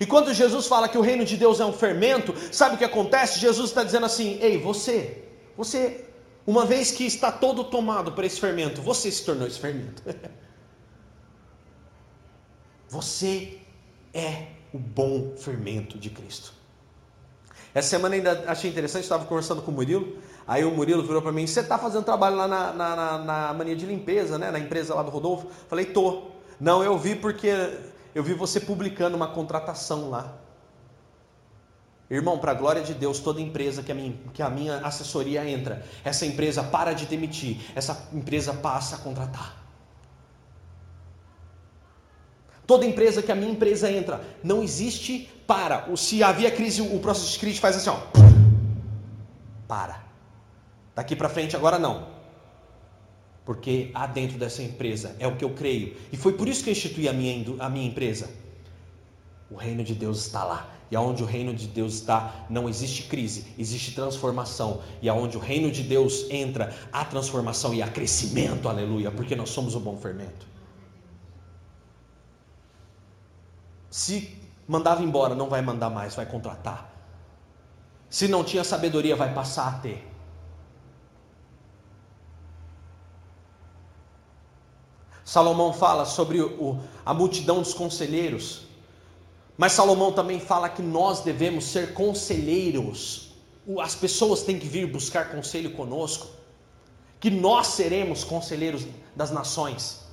E 0.00 0.06
quando 0.06 0.34
Jesus 0.34 0.66
fala 0.66 0.88
que 0.88 0.98
o 0.98 1.00
reino 1.00 1.24
de 1.24 1.36
Deus 1.36 1.60
é 1.60 1.64
um 1.64 1.72
fermento, 1.72 2.34
sabe 2.52 2.74
o 2.74 2.78
que 2.78 2.84
acontece? 2.84 3.38
Jesus 3.38 3.70
está 3.70 3.84
dizendo 3.84 4.06
assim: 4.06 4.38
ei, 4.40 4.58
você, 4.58 5.24
você, 5.56 6.06
uma 6.46 6.64
vez 6.64 6.90
que 6.90 7.04
está 7.04 7.30
todo 7.30 7.64
tomado 7.64 8.12
por 8.12 8.24
esse 8.24 8.40
fermento, 8.40 8.82
você 8.82 9.10
se 9.10 9.24
tornou 9.24 9.46
esse 9.46 9.60
fermento. 9.60 10.02
você 12.88 13.58
é 14.12 14.48
o 14.72 14.78
bom 14.78 15.36
fermento 15.36 15.98
de 15.98 16.10
Cristo. 16.10 16.52
Essa 17.72 17.88
semana 17.88 18.14
ainda 18.14 18.44
achei 18.46 18.70
interessante, 18.70 19.02
estava 19.02 19.24
conversando 19.24 19.60
com 19.62 19.70
o 19.70 19.74
Murilo, 19.74 20.18
aí 20.46 20.64
o 20.64 20.70
Murilo 20.70 21.02
virou 21.02 21.22
para 21.22 21.32
mim, 21.32 21.46
você 21.46 21.60
está 21.60 21.78
fazendo 21.78 22.04
trabalho 22.04 22.36
lá 22.36 22.48
na, 22.48 22.72
na, 22.72 22.96
na, 22.96 23.18
na, 23.18 23.54
mania 23.54 23.76
de 23.76 23.86
limpeza, 23.86 24.38
né? 24.38 24.50
na 24.50 24.58
empresa 24.58 24.94
lá 24.94 25.02
do 25.02 25.10
Rodolfo? 25.10 25.48
Falei, 25.68 25.86
tô. 25.86 26.30
Não, 26.60 26.82
eu 26.82 26.96
vi 26.98 27.16
porque 27.16 27.50
eu 28.14 28.22
vi 28.22 28.34
você 28.34 28.60
publicando 28.60 29.16
uma 29.16 29.28
contratação 29.28 30.10
lá. 30.10 30.34
Irmão, 32.10 32.38
para 32.38 32.52
a 32.52 32.54
glória 32.54 32.82
de 32.82 32.94
Deus, 32.94 33.18
toda 33.18 33.40
empresa 33.40 33.82
que 33.82 33.90
a, 33.90 33.94
minha, 33.94 34.14
que 34.32 34.42
a 34.42 34.50
minha 34.50 34.76
assessoria 34.78 35.48
entra, 35.48 35.84
essa 36.04 36.26
empresa 36.26 36.62
para 36.62 36.92
de 36.92 37.06
demitir, 37.06 37.60
essa 37.74 38.08
empresa 38.12 38.52
passa 38.52 38.96
a 38.96 38.98
contratar. 38.98 39.64
Toda 42.66 42.86
empresa 42.86 43.22
que 43.22 43.32
a 43.32 43.34
minha 43.34 43.50
empresa 43.50 43.90
entra, 43.90 44.22
não 44.42 44.62
existe 44.62 45.28
para. 45.46 45.86
Se 45.96 46.22
havia 46.22 46.50
crise, 46.50 46.82
o 46.82 46.98
processo 46.98 47.32
de 47.32 47.38
crise 47.38 47.58
faz 47.58 47.76
assim, 47.76 47.90
ó. 47.90 47.98
Para. 49.66 50.03
Daqui 50.94 51.16
para 51.16 51.28
frente 51.28 51.56
agora 51.56 51.78
não. 51.78 52.06
Porque 53.44 53.90
há 53.94 54.06
dentro 54.06 54.38
dessa 54.38 54.62
empresa, 54.62 55.14
é 55.18 55.26
o 55.26 55.36
que 55.36 55.44
eu 55.44 55.50
creio. 55.50 55.96
E 56.12 56.16
foi 56.16 56.32
por 56.32 56.48
isso 56.48 56.64
que 56.64 56.70
eu 56.70 56.72
instituí 56.72 57.08
a 57.08 57.12
minha, 57.12 57.44
a 57.58 57.68
minha 57.68 57.86
empresa. 57.86 58.30
O 59.50 59.56
reino 59.56 59.84
de 59.84 59.94
Deus 59.94 60.24
está 60.24 60.44
lá. 60.44 60.70
E 60.90 60.96
aonde 60.96 61.22
o 61.22 61.26
reino 61.26 61.52
de 61.52 61.66
Deus 61.66 61.94
está, 61.94 62.46
não 62.48 62.68
existe 62.68 63.04
crise, 63.04 63.46
existe 63.58 63.94
transformação. 63.94 64.82
E 65.02 65.08
aonde 65.08 65.36
o 65.36 65.40
reino 65.40 65.70
de 65.70 65.82
Deus 65.82 66.26
entra, 66.30 66.74
há 66.92 67.04
transformação 67.04 67.74
e 67.74 67.82
há 67.82 67.88
crescimento, 67.88 68.68
aleluia, 68.68 69.10
porque 69.10 69.34
nós 69.34 69.50
somos 69.50 69.74
o 69.74 69.80
bom 69.80 69.96
fermento. 69.96 70.46
Se 73.90 74.38
mandava 74.66 75.02
embora, 75.02 75.34
não 75.34 75.48
vai 75.48 75.62
mandar 75.62 75.90
mais, 75.90 76.14
vai 76.14 76.26
contratar. 76.26 76.90
Se 78.08 78.28
não 78.28 78.44
tinha 78.44 78.62
sabedoria, 78.62 79.16
vai 79.16 79.34
passar 79.34 79.68
a 79.68 79.72
ter. 79.78 80.13
Salomão 85.34 85.72
fala 85.72 86.04
sobre 86.04 86.40
o, 86.40 86.78
a 87.04 87.12
multidão 87.12 87.60
dos 87.60 87.74
conselheiros, 87.74 88.68
mas 89.58 89.72
Salomão 89.72 90.12
também 90.12 90.38
fala 90.38 90.68
que 90.68 90.80
nós 90.80 91.22
devemos 91.22 91.64
ser 91.64 91.92
conselheiros. 91.92 93.34
As 93.82 93.96
pessoas 93.96 94.44
têm 94.44 94.60
que 94.60 94.68
vir 94.68 94.86
buscar 94.86 95.32
conselho 95.32 95.72
conosco, 95.72 96.28
que 97.18 97.32
nós 97.32 97.66
seremos 97.66 98.22
conselheiros 98.22 98.86
das 99.16 99.32
nações. 99.32 100.04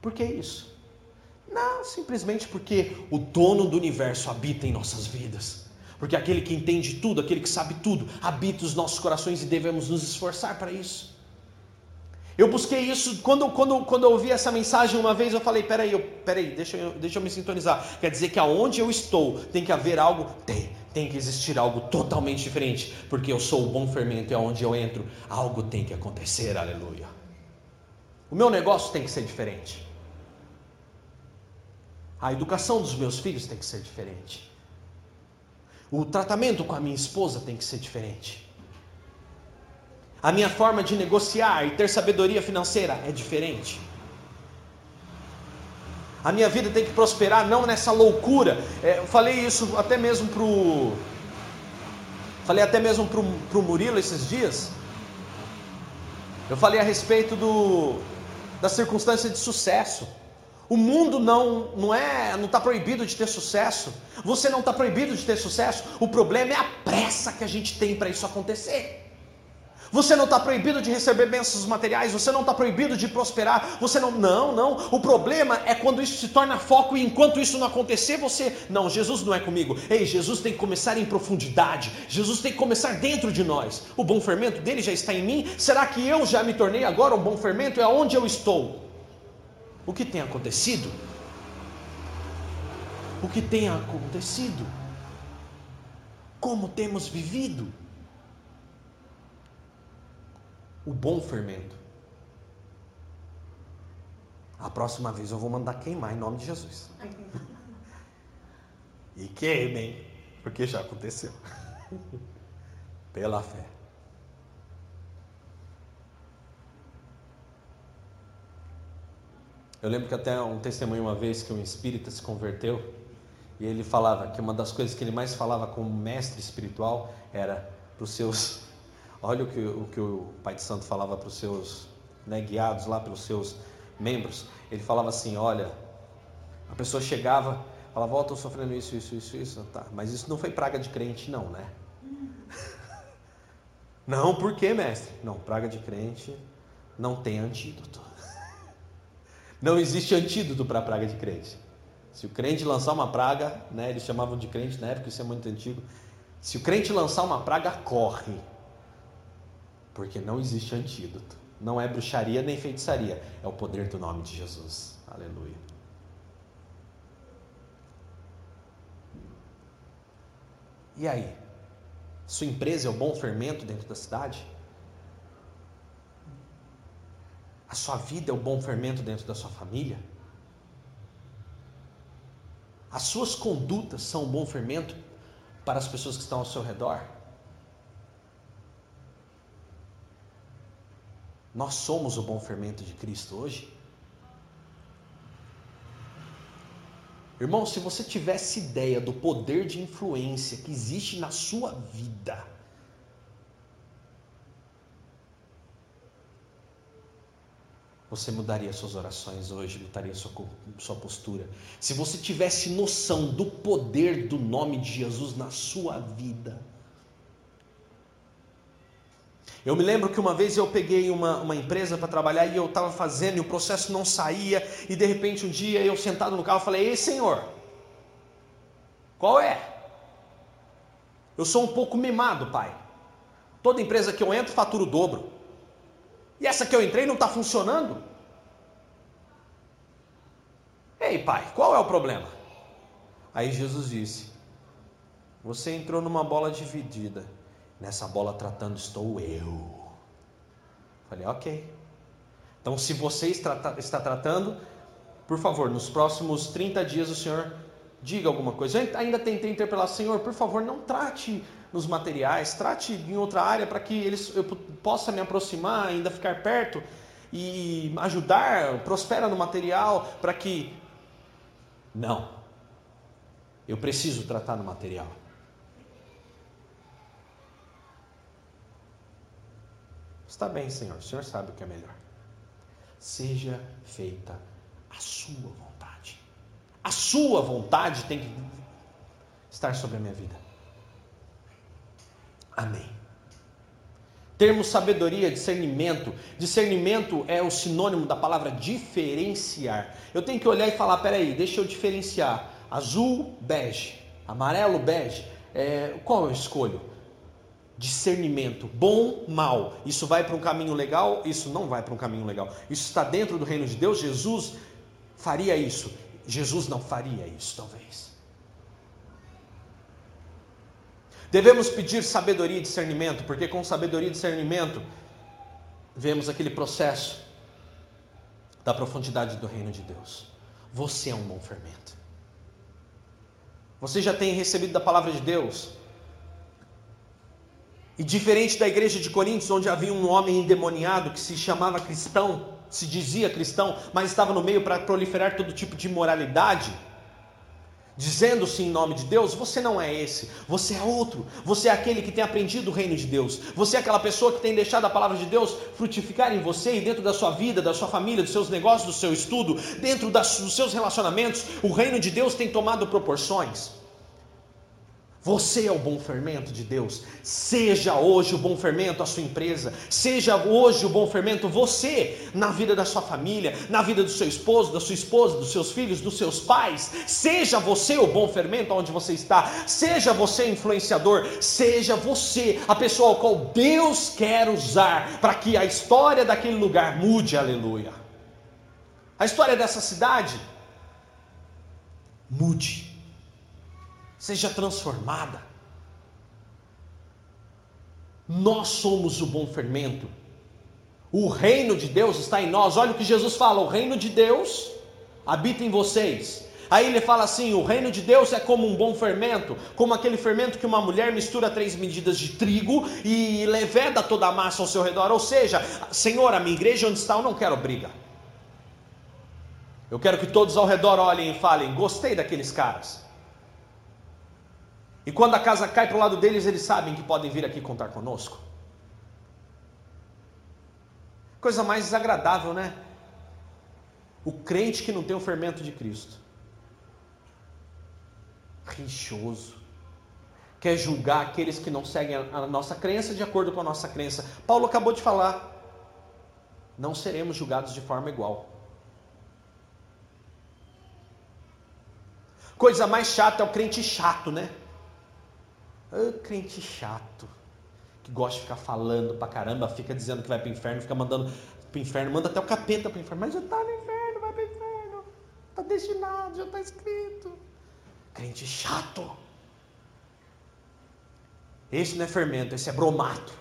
Por 0.00 0.10
que 0.10 0.24
isso? 0.24 0.74
Não, 1.48 1.84
simplesmente 1.84 2.48
porque 2.48 2.96
o 3.08 3.18
dono 3.18 3.66
do 3.66 3.76
universo 3.76 4.30
habita 4.30 4.66
em 4.66 4.72
nossas 4.72 5.06
vidas. 5.06 5.66
Porque 6.00 6.16
aquele 6.16 6.40
que 6.40 6.54
entende 6.54 6.94
tudo, 6.94 7.20
aquele 7.20 7.40
que 7.40 7.48
sabe 7.48 7.74
tudo, 7.74 8.08
habita 8.20 8.64
os 8.64 8.74
nossos 8.74 8.98
corações 8.98 9.44
e 9.44 9.46
devemos 9.46 9.90
nos 9.90 10.02
esforçar 10.02 10.58
para 10.58 10.72
isso. 10.72 11.11
Eu 12.36 12.48
busquei 12.48 12.80
isso, 12.80 13.18
quando, 13.18 13.48
quando, 13.50 13.84
quando 13.84 14.04
eu 14.04 14.12
ouvi 14.12 14.30
essa 14.30 14.50
mensagem 14.50 14.98
uma 14.98 15.12
vez, 15.12 15.34
eu 15.34 15.40
falei: 15.40 15.62
peraí, 15.62 15.92
eu, 15.92 16.00
peraí 16.00 16.54
deixa, 16.54 16.76
eu, 16.76 16.92
deixa 16.92 17.18
eu 17.18 17.22
me 17.22 17.28
sintonizar. 17.28 17.98
Quer 18.00 18.10
dizer 18.10 18.30
que 18.30 18.38
aonde 18.38 18.80
eu 18.80 18.90
estou 18.90 19.38
tem 19.52 19.64
que 19.64 19.72
haver 19.72 19.98
algo? 19.98 20.24
Tem, 20.46 20.70
tem 20.94 21.08
que 21.08 21.16
existir 21.16 21.58
algo 21.58 21.82
totalmente 21.82 22.42
diferente, 22.42 22.94
porque 23.10 23.32
eu 23.32 23.38
sou 23.38 23.66
o 23.66 23.68
bom 23.68 23.86
fermento 23.86 24.32
e 24.32 24.34
aonde 24.34 24.62
eu 24.62 24.74
entro, 24.74 25.06
algo 25.28 25.62
tem 25.62 25.84
que 25.84 25.92
acontecer, 25.92 26.56
aleluia. 26.56 27.06
O 28.30 28.34
meu 28.34 28.48
negócio 28.48 28.92
tem 28.92 29.02
que 29.02 29.10
ser 29.10 29.24
diferente. 29.24 29.86
A 32.18 32.32
educação 32.32 32.80
dos 32.80 32.94
meus 32.94 33.18
filhos 33.18 33.46
tem 33.46 33.58
que 33.58 33.66
ser 33.66 33.80
diferente. 33.80 34.50
O 35.90 36.06
tratamento 36.06 36.64
com 36.64 36.74
a 36.74 36.80
minha 36.80 36.94
esposa 36.94 37.40
tem 37.40 37.56
que 37.56 37.64
ser 37.64 37.78
diferente. 37.78 38.48
A 40.22 40.30
minha 40.30 40.48
forma 40.48 40.84
de 40.84 40.94
negociar 40.94 41.66
e 41.66 41.70
ter 41.70 41.88
sabedoria 41.88 42.40
financeira 42.40 43.00
é 43.04 43.10
diferente. 43.10 43.80
A 46.22 46.30
minha 46.30 46.48
vida 46.48 46.70
tem 46.70 46.84
que 46.84 46.92
prosperar 46.92 47.48
não 47.48 47.66
nessa 47.66 47.90
loucura. 47.90 48.62
É, 48.84 48.98
eu 48.98 49.06
falei 49.06 49.34
isso 49.40 49.76
até 49.76 49.96
mesmo 49.96 50.28
pro 50.28 50.92
falei 52.44 52.62
até 52.62 52.78
mesmo 52.78 53.06
pro, 53.08 53.24
pro 53.50 53.60
Murilo 53.60 53.98
esses 53.98 54.28
dias. 54.28 54.70
Eu 56.48 56.56
falei 56.56 56.78
a 56.78 56.84
respeito 56.84 57.34
do 57.34 57.98
da 58.60 58.68
circunstância 58.68 59.28
de 59.28 59.38
sucesso. 59.38 60.06
O 60.68 60.76
mundo 60.76 61.18
não 61.18 61.72
não 61.76 61.92
é 61.92 62.36
não 62.36 62.44
está 62.44 62.60
proibido 62.60 63.04
de 63.04 63.16
ter 63.16 63.26
sucesso. 63.26 63.92
Você 64.24 64.48
não 64.48 64.60
está 64.60 64.72
proibido 64.72 65.16
de 65.16 65.24
ter 65.24 65.36
sucesso. 65.36 65.82
O 65.98 66.06
problema 66.06 66.52
é 66.52 66.56
a 66.56 66.66
pressa 66.84 67.32
que 67.32 67.42
a 67.42 67.48
gente 67.48 67.76
tem 67.76 67.96
para 67.96 68.08
isso 68.08 68.24
acontecer. 68.24 69.01
Você 69.92 70.16
não 70.16 70.24
está 70.24 70.40
proibido 70.40 70.80
de 70.80 70.90
receber 70.90 71.26
bênçãos 71.26 71.66
materiais, 71.66 72.12
você 72.12 72.32
não 72.32 72.40
está 72.40 72.54
proibido 72.54 72.96
de 72.96 73.06
prosperar, 73.06 73.76
você 73.78 74.00
não. 74.00 74.10
Não, 74.10 74.52
não. 74.52 74.88
O 74.90 74.98
problema 75.00 75.60
é 75.66 75.74
quando 75.74 76.00
isso 76.00 76.18
se 76.18 76.28
torna 76.28 76.58
foco 76.58 76.96
e 76.96 77.04
enquanto 77.04 77.38
isso 77.38 77.58
não 77.58 77.66
acontecer, 77.66 78.16
você. 78.16 78.56
Não, 78.70 78.88
Jesus 78.88 79.22
não 79.22 79.34
é 79.34 79.40
comigo. 79.40 79.78
Ei, 79.90 80.06
Jesus 80.06 80.40
tem 80.40 80.52
que 80.52 80.58
começar 80.58 80.96
em 80.96 81.04
profundidade. 81.04 81.92
Jesus 82.08 82.40
tem 82.40 82.52
que 82.52 82.58
começar 82.58 82.94
dentro 82.94 83.30
de 83.30 83.44
nós. 83.44 83.82
O 83.94 84.02
bom 84.02 84.18
fermento 84.18 84.62
dele 84.62 84.80
já 84.80 84.92
está 84.92 85.12
em 85.12 85.22
mim. 85.22 85.50
Será 85.58 85.84
que 85.84 86.06
eu 86.06 86.24
já 86.24 86.42
me 86.42 86.54
tornei 86.54 86.84
agora 86.84 87.14
um 87.14 87.22
bom 87.22 87.36
fermento? 87.36 87.80
É 87.80 87.86
onde 87.86 88.16
eu 88.16 88.24
estou. 88.24 88.88
O 89.84 89.92
que 89.92 90.06
tem 90.06 90.22
acontecido? 90.22 90.90
O 93.22 93.28
que 93.28 93.42
tem 93.42 93.68
acontecido? 93.68 94.66
Como 96.40 96.68
temos 96.68 97.08
vivido? 97.08 97.81
O 100.84 100.92
bom 100.92 101.20
fermento. 101.20 101.76
A 104.58 104.70
próxima 104.70 105.12
vez 105.12 105.30
eu 105.30 105.38
vou 105.38 105.50
mandar 105.50 105.74
queimar 105.74 106.12
em 106.12 106.16
nome 106.16 106.38
de 106.38 106.46
Jesus. 106.46 106.90
E 109.14 109.28
queimem, 109.28 110.06
porque 110.42 110.66
já 110.66 110.80
aconteceu. 110.80 111.30
Pela 113.12 113.42
fé. 113.42 113.66
Eu 119.82 119.90
lembro 119.90 120.08
que 120.08 120.14
até 120.14 120.40
um 120.40 120.60
testemunho 120.60 121.02
uma 121.02 121.14
vez 121.14 121.42
que 121.42 121.52
um 121.52 121.60
espírita 121.60 122.10
se 122.10 122.22
converteu 122.22 122.94
e 123.58 123.66
ele 123.66 123.82
falava 123.82 124.30
que 124.30 124.40
uma 124.40 124.54
das 124.54 124.70
coisas 124.70 124.96
que 124.96 125.02
ele 125.02 125.10
mais 125.10 125.34
falava 125.34 125.66
como 125.66 125.90
mestre 125.90 126.40
espiritual 126.40 127.12
era 127.32 127.68
para 127.96 128.04
os 128.04 128.10
seus. 128.10 128.62
Olha 129.22 129.44
o 129.44 129.46
que 129.46 129.60
o, 129.60 129.84
que 129.84 130.00
o 130.00 130.26
Pai 130.42 130.56
de 130.56 130.62
Santo 130.62 130.84
falava 130.84 131.16
para 131.16 131.28
os 131.28 131.34
seus 131.34 131.86
né, 132.26 132.40
guiados 132.40 132.86
lá 132.86 132.98
pelos 132.98 133.20
seus 133.20 133.54
membros. 133.98 134.46
Ele 134.70 134.82
falava 134.82 135.10
assim: 135.10 135.36
Olha, 135.36 135.70
a 136.68 136.74
pessoa 136.74 137.00
chegava, 137.00 137.64
falava: 137.94 138.14
Ó, 138.14 138.18
oh, 138.18 138.22
estou 138.22 138.36
sofrendo 138.36 138.74
isso, 138.74 138.96
isso, 138.96 139.14
isso, 139.14 139.36
isso. 139.36 139.64
Tá, 139.72 139.86
mas 139.92 140.12
isso 140.12 140.28
não 140.28 140.36
foi 140.36 140.50
praga 140.50 140.78
de 140.78 140.88
crente, 140.88 141.30
não, 141.30 141.48
né? 141.50 141.64
não, 144.04 144.34
por 144.34 144.56
quê, 144.56 144.74
mestre? 144.74 145.12
Não, 145.22 145.34
praga 145.34 145.68
de 145.68 145.78
crente 145.78 146.36
não 146.98 147.22
tem 147.22 147.38
antídoto. 147.38 148.00
Não 149.62 149.78
existe 149.78 150.12
antídoto 150.12 150.64
para 150.64 150.82
praga 150.82 151.06
de 151.06 151.14
crente. 151.16 151.56
Se 152.12 152.26
o 152.26 152.28
crente 152.28 152.64
lançar 152.64 152.92
uma 152.92 153.12
praga, 153.12 153.62
né, 153.70 153.90
eles 153.90 154.02
chamavam 154.02 154.36
de 154.36 154.48
crente 154.48 154.78
na 154.78 154.88
época, 154.88 155.08
isso 155.08 155.22
é 155.22 155.24
muito 155.24 155.48
antigo. 155.48 155.80
Se 156.40 156.56
o 156.56 156.60
crente 156.60 156.92
lançar 156.92 157.22
uma 157.22 157.40
praga, 157.40 157.70
corre. 157.70 158.34
Porque 159.94 160.20
não 160.20 160.40
existe 160.40 160.74
antídoto. 160.74 161.36
Não 161.60 161.80
é 161.80 161.86
bruxaria 161.86 162.42
nem 162.42 162.56
feitiçaria, 162.56 163.22
é 163.42 163.46
o 163.46 163.52
poder 163.52 163.88
do 163.88 163.98
nome 163.98 164.22
de 164.22 164.36
Jesus. 164.36 164.98
Aleluia. 165.06 165.56
E 170.96 171.06
aí? 171.06 171.36
Sua 172.26 172.46
empresa 172.46 172.88
é 172.88 172.90
o 172.90 172.94
bom 172.94 173.14
fermento 173.14 173.64
dentro 173.64 173.88
da 173.88 173.94
cidade? 173.94 174.44
A 177.68 177.74
sua 177.74 177.96
vida 177.96 178.30
é 178.30 178.34
o 178.34 178.36
bom 178.36 178.60
fermento 178.60 179.02
dentro 179.02 179.26
da 179.26 179.34
sua 179.34 179.50
família? 179.50 179.98
As 182.90 183.02
suas 183.02 183.34
condutas 183.34 184.02
são 184.02 184.24
um 184.24 184.30
bom 184.30 184.44
fermento 184.44 184.94
para 185.64 185.78
as 185.78 185.88
pessoas 185.88 186.16
que 186.16 186.22
estão 186.22 186.40
ao 186.40 186.44
seu 186.44 186.62
redor? 186.62 187.00
Nós 191.54 191.74
somos 191.74 192.16
o 192.16 192.22
bom 192.22 192.40
fermento 192.40 192.82
de 192.82 192.94
Cristo 192.94 193.36
hoje? 193.36 193.72
Irmão, 197.40 197.66
se 197.66 197.80
você 197.80 198.04
tivesse 198.04 198.60
ideia 198.60 199.00
do 199.00 199.12
poder 199.12 199.66
de 199.66 199.80
influência 199.80 200.58
que 200.58 200.70
existe 200.70 201.18
na 201.18 201.30
sua 201.30 201.72
vida, 201.72 202.46
você 208.08 208.30
mudaria 208.30 208.72
suas 208.72 208.94
orações 208.94 209.50
hoje, 209.50 209.78
mudaria 209.78 210.14
sua, 210.14 210.30
sua 210.78 210.96
postura. 210.96 211.50
Se 211.80 211.94
você 211.94 212.16
tivesse 212.16 212.70
noção 212.70 213.34
do 213.34 213.46
poder 213.46 214.28
do 214.28 214.38
nome 214.38 214.78
de 214.78 214.92
Jesus 214.92 215.36
na 215.36 215.50
sua 215.50 215.98
vida. 215.98 216.71
Eu 219.64 219.76
me 219.76 219.84
lembro 219.84 220.08
que 220.08 220.18
uma 220.18 220.34
vez 220.34 220.56
eu 220.56 220.66
peguei 220.66 221.08
uma, 221.10 221.36
uma 221.36 221.54
empresa 221.54 221.96
para 221.96 222.08
trabalhar 222.08 222.46
e 222.46 222.56
eu 222.56 222.66
estava 222.66 222.90
fazendo 222.90 223.36
e 223.36 223.40
o 223.40 223.44
processo 223.44 223.92
não 223.92 224.04
saía, 224.04 224.66
e 224.88 224.96
de 224.96 225.06
repente 225.06 225.46
um 225.46 225.50
dia 225.50 225.80
eu 225.84 225.96
sentado 225.96 226.36
no 226.36 226.42
carro 226.42 226.58
falei: 226.58 226.88
Ei 226.88 226.96
Senhor, 226.96 227.44
qual 229.18 229.38
é? 229.38 229.72
Eu 231.38 231.44
sou 231.44 231.62
um 231.62 231.68
pouco 231.68 231.96
mimado, 231.96 232.50
pai. 232.50 232.76
Toda 233.62 233.80
empresa 233.80 234.12
que 234.12 234.22
eu 234.22 234.34
entro 234.34 234.52
fatura 234.52 234.82
o 234.82 234.86
dobro. 234.86 235.30
E 236.40 236.46
essa 236.46 236.66
que 236.66 236.74
eu 236.74 236.82
entrei 236.82 237.06
não 237.06 237.14
está 237.14 237.28
funcionando? 237.28 238.02
Ei, 241.00 241.22
pai, 241.22 241.52
qual 241.54 241.74
é 241.74 241.78
o 241.78 241.84
problema? 241.84 242.26
Aí 243.32 243.52
Jesus 243.52 243.90
disse: 243.90 244.32
Você 245.44 245.70
entrou 245.70 246.02
numa 246.02 246.24
bola 246.24 246.50
dividida. 246.50 247.24
Nessa 247.82 248.06
bola 248.06 248.32
tratando 248.34 248.76
estou 248.76 249.18
eu. 249.18 249.68
Falei, 251.10 251.26
ok. 251.26 251.74
Então, 252.60 252.78
se 252.78 252.92
você 252.92 253.26
está, 253.26 253.56
tratando, 254.00 254.56
por 255.26 255.36
favor, 255.36 255.68
nos 255.68 255.90
próximos 255.90 256.46
30 256.46 256.84
dias 256.84 257.10
o 257.10 257.14
Senhor 257.16 257.52
diga 258.00 258.28
alguma 258.28 258.52
coisa. 258.52 258.80
Eu 258.80 258.96
ainda 258.96 259.18
tentei 259.18 259.50
interpelar, 259.50 259.88
Senhor, 259.88 260.20
por 260.20 260.32
favor, 260.32 260.62
não 260.62 260.82
trate 260.82 261.42
nos 261.72 261.84
materiais, 261.84 262.54
trate 262.54 262.92
em 262.92 263.16
outra 263.16 263.42
área 263.42 263.66
para 263.66 263.80
que 263.80 263.94
eles, 263.98 264.32
eu 264.36 264.44
possa 264.44 265.10
me 265.10 265.18
aproximar, 265.20 265.88
ainda 265.88 266.08
ficar 266.08 266.40
perto 266.40 266.80
e 267.32 267.92
ajudar, 267.96 268.78
prospera 268.84 269.26
no 269.26 269.34
material 269.34 270.06
para 270.20 270.32
que. 270.32 270.72
Não. 271.92 272.28
Eu 273.66 273.76
preciso 273.76 274.24
tratar 274.24 274.54
no 274.54 274.62
material. 274.62 275.08
Está 280.42 280.52
bem, 280.52 280.68
Senhor, 280.68 280.96
o 280.98 281.02
Senhor 281.02 281.22
sabe 281.22 281.52
o 281.52 281.54
que 281.54 281.62
é 281.62 281.66
melhor. 281.66 281.94
Seja 282.98 283.60
feita 283.84 284.36
a 284.90 284.98
sua 284.98 285.52
vontade. 285.56 286.18
A 286.82 286.90
sua 286.90 287.40
vontade 287.40 288.02
tem 288.06 288.18
que 288.18 288.28
estar 289.48 289.72
sobre 289.76 289.98
a 289.98 290.00
minha 290.00 290.12
vida. 290.12 290.34
Amém. 292.56 292.90
Termo 294.36 294.64
sabedoria, 294.64 295.30
discernimento. 295.30 296.12
Discernimento 296.36 297.24
é 297.28 297.40
o 297.40 297.48
sinônimo 297.48 298.04
da 298.04 298.16
palavra 298.16 298.50
diferenciar. 298.50 299.94
Eu 300.12 300.22
tenho 300.22 300.40
que 300.40 300.48
olhar 300.48 300.66
e 300.66 300.72
falar: 300.72 300.96
peraí, 300.98 301.36
deixa 301.36 301.60
eu 301.60 301.64
diferenciar. 301.64 302.50
Azul, 302.68 303.38
bege. 303.40 303.96
Amarelo, 304.26 304.80
bege. 304.80 305.24
É, 305.54 306.00
qual 306.04 306.24
eu 306.24 306.32
escolho? 306.32 306.91
Discernimento, 307.82 308.68
bom, 308.68 309.24
mal. 309.26 309.76
Isso 309.84 310.06
vai 310.06 310.22
para 310.22 310.36
um 310.36 310.38
caminho 310.38 310.72
legal, 310.72 311.22
isso 311.24 311.48
não 311.48 311.66
vai 311.66 311.82
para 311.82 311.92
um 311.92 311.96
caminho 311.96 312.24
legal. 312.24 312.54
Isso 312.70 312.84
está 312.86 313.02
dentro 313.02 313.36
do 313.36 313.44
reino 313.44 313.66
de 313.66 313.74
Deus. 313.74 313.98
Jesus 313.98 314.54
faria 315.16 315.56
isso. 315.56 315.92
Jesus 316.24 316.68
não 316.68 316.80
faria 316.80 317.26
isso, 317.26 317.56
talvez. 317.56 318.12
Devemos 321.32 321.70
pedir 321.70 322.04
sabedoria 322.04 322.58
e 322.58 322.60
discernimento, 322.60 323.24
porque 323.24 323.48
com 323.48 323.64
sabedoria 323.64 324.06
e 324.06 324.12
discernimento 324.12 324.80
vemos 325.96 326.28
aquele 326.28 326.50
processo 326.50 327.20
da 328.64 328.72
profundidade 328.72 329.38
do 329.38 329.48
reino 329.48 329.72
de 329.72 329.82
Deus. 329.82 330.28
Você 330.72 331.10
é 331.10 331.16
um 331.16 331.22
bom 331.24 331.40
fermento. 331.40 331.96
Você 333.80 334.00
já 334.00 334.14
tem 334.14 334.34
recebido 334.34 334.72
da 334.72 334.78
palavra 334.78 335.10
de 335.10 335.20
Deus. 335.20 335.70
E 337.98 338.04
diferente 338.04 338.58
da 338.58 338.66
igreja 338.66 338.98
de 338.98 339.10
Coríntios, 339.10 339.50
onde 339.50 339.68
havia 339.68 339.92
um 339.92 340.08
homem 340.08 340.38
endemoniado 340.38 341.10
que 341.10 341.20
se 341.20 341.36
chamava 341.36 341.78
cristão, 341.78 342.54
se 342.70 342.86
dizia 342.86 343.28
cristão, 343.28 343.76
mas 343.92 344.10
estava 344.10 344.32
no 344.32 344.42
meio 344.42 344.62
para 344.62 344.78
proliferar 344.78 345.36
todo 345.36 345.52
tipo 345.52 345.76
de 345.76 345.88
imoralidade 345.88 346.72
dizendo-se 347.96 348.62
em 348.62 348.70
nome 348.70 348.94
de 348.94 349.04
Deus, 349.04 349.34
você 349.34 349.60
não 349.60 349.80
é 349.80 349.92
esse, 349.92 350.30
você 350.48 350.74
é 350.74 350.82
outro, 350.82 351.26
você 351.44 351.68
é 351.68 351.70
aquele 351.70 352.00
que 352.00 352.10
tem 352.10 352.24
aprendido 352.24 352.70
o 352.70 352.74
reino 352.74 352.96
de 352.96 353.06
Deus, 353.06 353.38
você 353.54 353.76
é 353.76 353.80
aquela 353.80 353.98
pessoa 353.98 354.32
que 354.32 354.40
tem 354.40 354.54
deixado 354.54 354.86
a 354.86 354.90
palavra 354.90 355.16
de 355.16 355.26
Deus 355.26 355.56
frutificar 355.76 356.34
em 356.34 356.40
você 356.40 356.76
e 356.76 356.80
dentro 356.80 357.02
da 357.02 357.12
sua 357.12 357.32
vida, 357.32 357.60
da 357.60 357.74
sua 357.74 357.88
família, 357.88 358.22
dos 358.22 358.32
seus 358.32 358.48
negócios, 358.48 358.94
do 358.94 358.98
seu 358.98 359.12
estudo, 359.12 359.60
dentro 359.80 360.10
das, 360.10 360.40
dos 360.40 360.56
seus 360.56 360.72
relacionamentos, 360.72 361.44
o 361.62 361.72
reino 361.72 362.00
de 362.00 362.10
Deus 362.10 362.34
tem 362.34 362.48
tomado 362.48 362.86
proporções. 362.86 363.81
Você 365.24 365.68
é 365.68 365.72
o 365.72 365.78
bom 365.78 366.00
fermento 366.00 366.50
de 366.50 366.64
Deus. 366.64 367.02
Seja 367.22 367.94
hoje 367.94 368.34
o 368.34 368.38
bom 368.38 368.56
fermento 368.56 369.04
a 369.04 369.06
sua 369.06 369.22
empresa. 369.22 369.72
Seja 369.88 370.34
hoje 370.34 370.84
o 370.84 370.88
bom 370.88 371.06
fermento 371.06 371.48
você 371.48 372.28
na 372.34 372.48
vida 372.48 372.74
da 372.74 372.84
sua 372.84 373.02
família, 373.02 373.56
na 373.70 373.82
vida 373.82 374.02
do 374.02 374.10
seu 374.10 374.26
esposo, 374.26 374.72
da 374.72 374.80
sua 374.80 374.96
esposa, 374.96 375.36
dos 375.36 375.52
seus 375.52 375.70
filhos, 375.70 376.00
dos 376.00 376.18
seus 376.18 376.40
pais. 376.40 376.90
Seja 377.06 377.60
você 377.60 377.96
o 377.98 378.08
bom 378.08 378.26
fermento 378.26 378.74
onde 378.74 378.90
você 378.90 379.12
está. 379.12 379.48
Seja 379.64 380.12
você 380.12 380.50
influenciador. 380.50 381.24
Seja 381.40 381.94
você 381.94 382.60
a 382.66 382.74
pessoa 382.74 383.10
ao 383.10 383.16
qual 383.16 383.52
Deus 383.54 384.10
quer 384.16 384.48
usar 384.48 385.20
para 385.20 385.34
que 385.34 385.56
a 385.56 385.64
história 385.64 386.24
daquele 386.24 386.56
lugar 386.56 386.98
mude. 386.98 387.36
Aleluia. 387.36 387.92
A 389.16 389.24
história 389.24 389.54
dessa 389.54 389.80
cidade 389.80 390.34
mude 392.28 392.91
seja 394.22 394.48
transformada. 394.48 395.42
Nós 398.28 398.68
somos 398.68 399.20
o 399.20 399.26
bom 399.26 399.48
fermento. 399.48 400.06
O 401.10 401.26
reino 401.28 401.76
de 401.76 401.88
Deus 401.88 402.20
está 402.20 402.40
em 402.40 402.48
nós. 402.48 402.76
Olha 402.76 402.92
o 402.92 402.94
que 402.94 403.02
Jesus 403.02 403.34
fala: 403.34 403.60
o 403.60 403.66
reino 403.66 403.96
de 403.96 404.08
Deus 404.08 404.70
habita 405.26 405.64
em 405.64 405.70
vocês. 405.70 406.46
Aí 406.70 406.86
ele 406.86 407.00
fala 407.00 407.24
assim: 407.24 407.52
o 407.52 407.64
reino 407.64 407.90
de 407.90 408.00
Deus 408.00 408.32
é 408.32 408.38
como 408.38 408.64
um 408.64 408.76
bom 408.76 408.94
fermento, 408.94 409.56
como 409.74 409.92
aquele 409.92 410.16
fermento 410.16 410.56
que 410.56 410.66
uma 410.66 410.80
mulher 410.80 411.12
mistura 411.12 411.50
três 411.50 411.74
medidas 411.74 412.16
de 412.16 412.28
trigo 412.34 412.88
e 413.04 413.44
leveda 413.46 414.04
toda 414.04 414.28
a 414.28 414.32
massa 414.32 414.62
ao 414.62 414.68
seu 414.68 414.84
redor. 414.84 415.10
Ou 415.10 415.18
seja, 415.18 415.60
Senhor, 415.90 416.32
a 416.32 416.38
minha 416.38 416.54
igreja 416.54 416.86
onde 416.86 417.00
está, 417.00 417.16
eu 417.16 417.22
não 417.22 417.34
quero 417.34 417.56
briga. 417.56 417.90
Eu 419.90 419.98
quero 419.98 420.16
que 420.16 420.28
todos 420.28 420.56
ao 420.56 420.64
redor 420.64 421.00
olhem 421.00 421.32
e 421.32 421.40
falem: 421.40 421.74
gostei 421.74 422.14
daqueles 422.14 422.52
caras. 422.52 423.02
E 425.04 425.10
quando 425.10 425.34
a 425.34 425.40
casa 425.40 425.66
cai 425.66 425.88
para 425.88 425.96
o 425.96 426.00
lado 426.00 426.16
deles, 426.16 426.46
eles 426.46 426.62
sabem 426.62 426.94
que 426.94 427.02
podem 427.02 427.30
vir 427.30 427.44
aqui 427.44 427.60
contar 427.60 427.88
conosco. 427.88 428.38
Coisa 431.40 431.64
mais 431.64 431.84
desagradável, 431.86 432.54
né? 432.54 432.72
O 434.24 434.32
crente 434.32 434.84
que 434.84 434.92
não 434.92 435.02
tem 435.02 435.16
o 435.16 435.20
fermento 435.20 435.62
de 435.62 435.72
Cristo. 435.72 436.18
Rixoso. 438.64 439.56
Quer 440.60 440.76
julgar 440.76 441.22
aqueles 441.22 441.58
que 441.58 441.68
não 441.68 441.84
seguem 441.84 442.14
a 442.14 442.46
nossa 442.46 442.76
crença 442.76 443.12
de 443.12 443.22
acordo 443.24 443.50
com 443.50 443.60
a 443.60 443.64
nossa 443.64 443.88
crença. 443.88 444.24
Paulo 444.46 444.66
acabou 444.66 444.92
de 444.92 445.02
falar. 445.02 445.50
Não 446.78 446.94
seremos 446.94 447.36
julgados 447.36 447.74
de 447.74 447.80
forma 447.80 448.08
igual. 448.08 448.46
Coisa 452.56 452.86
mais 452.86 453.08
chata 453.08 453.42
é 453.42 453.46
o 453.46 453.50
crente 453.50 453.82
chato, 453.82 454.30
né? 454.30 454.48
Ah, 455.92 456.18
crente 456.22 456.60
chato. 456.60 457.28
que 458.02 458.10
gosta 458.10 458.36
de 458.38 458.42
ficar 458.42 458.56
falando 458.56 459.14
pra 459.16 459.28
caramba, 459.28 459.68
fica 459.68 459.94
dizendo 459.94 460.22
que 460.22 460.28
vai 460.28 460.40
pro 460.40 460.48
inferno, 460.48 460.80
fica 460.80 460.94
mandando 460.94 461.30
pro 461.70 461.80
inferno, 461.80 462.10
manda 462.10 462.28
até 462.28 462.40
o 462.40 462.42
capeta 462.42 462.90
pro 462.90 462.98
inferno, 462.98 463.20
mas 463.20 463.34
já 463.34 463.40
tá 463.42 463.62
no 463.62 463.70
inferno, 463.70 464.20
vai 464.20 464.32
pro 464.32 464.42
inferno, 464.42 465.04
tá 465.54 465.62
destinado, 465.62 466.36
já 466.36 466.46
tá 466.46 466.60
escrito. 466.60 467.32
Crente 468.12 468.46
chato. 468.46 469.16
Esse 471.70 471.96
não 471.96 472.04
é 472.04 472.08
fermento, 472.08 472.54
esse 472.54 472.68
é 472.68 472.72
bromato. 472.72 473.32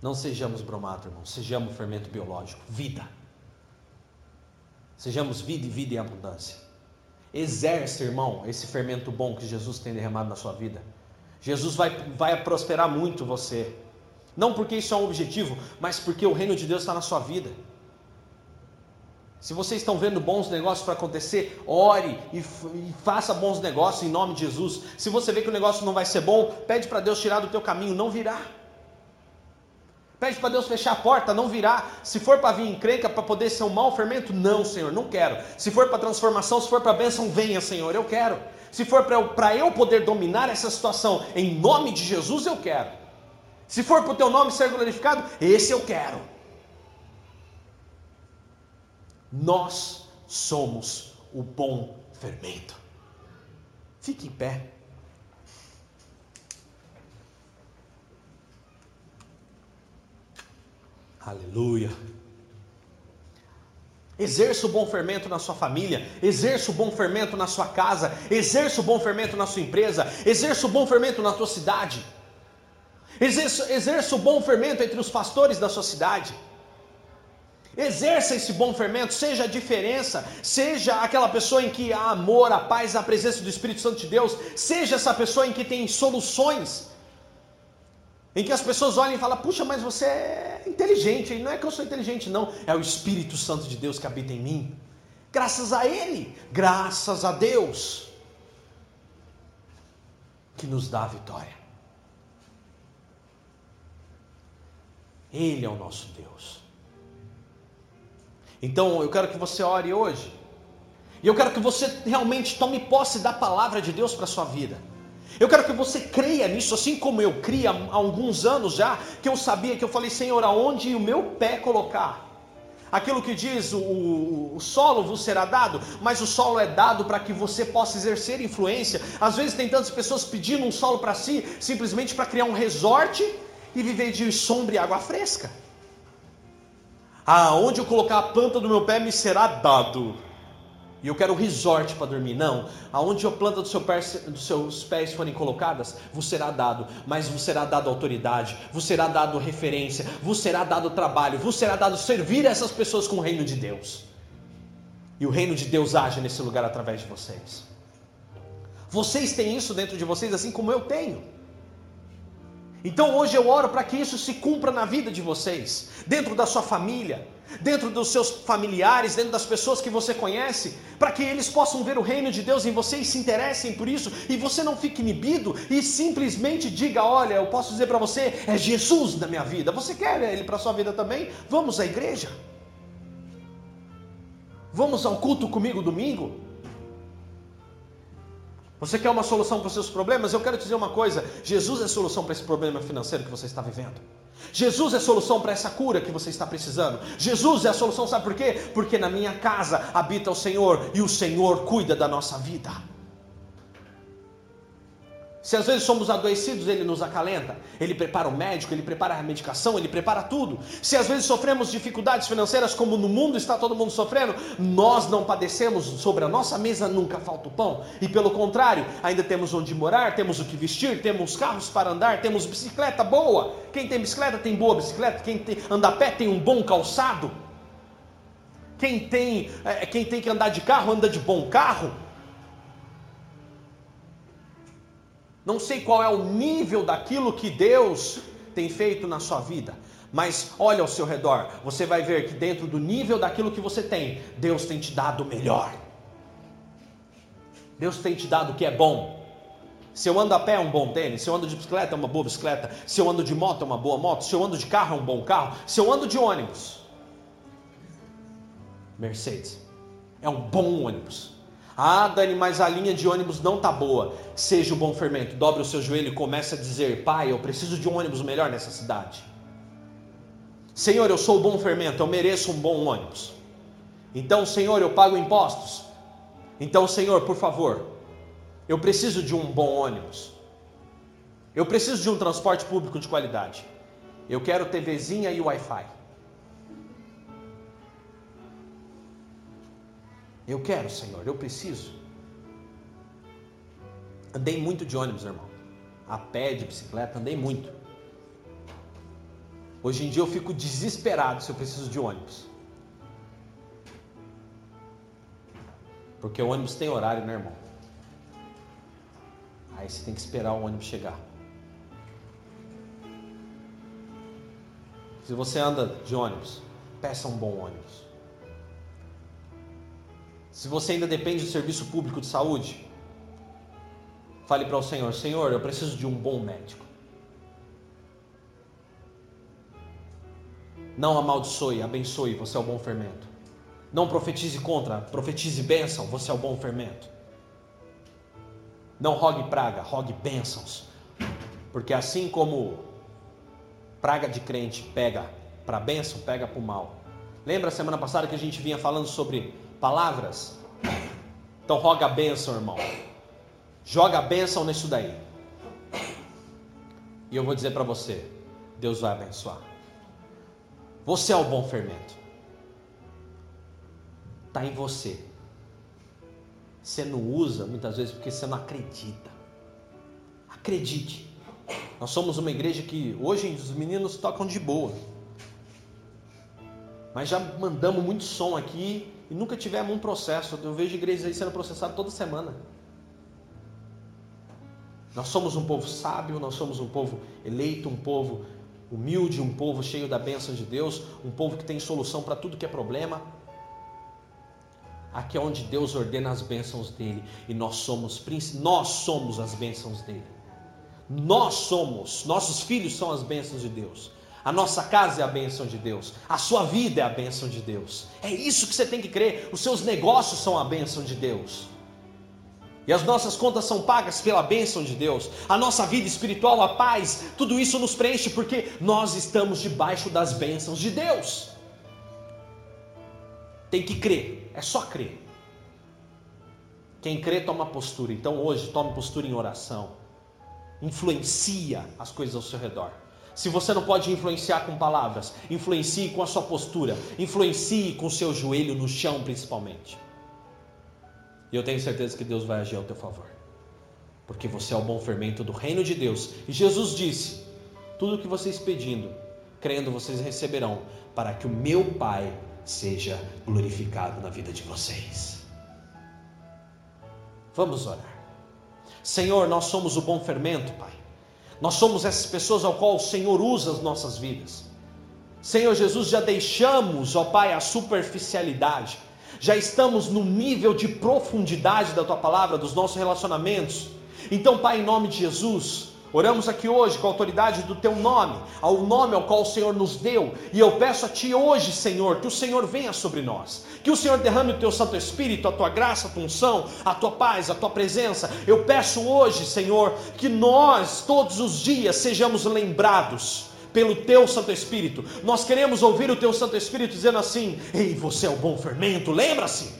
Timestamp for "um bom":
226.28-226.62, 250.60-250.92, 255.00-255.24, 260.28-260.84, 272.50-272.84, 279.34-279.72, 317.28-317.56, 326.06-326.38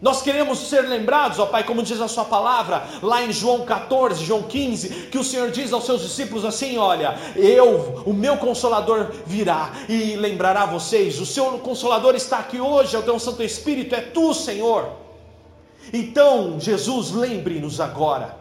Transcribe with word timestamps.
Nós 0.00 0.20
queremos 0.20 0.58
ser 0.58 0.82
lembrados, 0.82 1.38
ó 1.38 1.46
Pai, 1.46 1.64
como 1.64 1.82
diz 1.82 2.00
a 2.00 2.08
Sua 2.08 2.24
palavra, 2.24 2.86
lá 3.02 3.22
em 3.22 3.32
João 3.32 3.64
14, 3.64 4.24
João 4.24 4.42
15, 4.42 4.88
que 5.10 5.18
o 5.18 5.24
Senhor 5.24 5.50
diz 5.50 5.72
aos 5.72 5.84
seus 5.84 6.02
discípulos 6.02 6.44
assim: 6.44 6.76
Olha, 6.76 7.18
eu, 7.34 8.02
o 8.04 8.12
meu 8.12 8.36
consolador 8.36 9.10
virá 9.24 9.72
e 9.88 10.14
lembrará 10.16 10.66
vocês. 10.66 11.18
O 11.18 11.24
seu 11.24 11.58
consolador 11.58 12.14
está 12.14 12.38
aqui 12.38 12.60
hoje, 12.60 12.94
é 12.94 12.98
o 12.98 13.02
teu 13.02 13.18
Santo 13.18 13.42
Espírito, 13.42 13.94
é 13.94 14.00
tu, 14.00 14.34
Senhor. 14.34 14.90
Então, 15.92 16.60
Jesus, 16.60 17.12
lembre-nos 17.12 17.80
agora, 17.80 18.36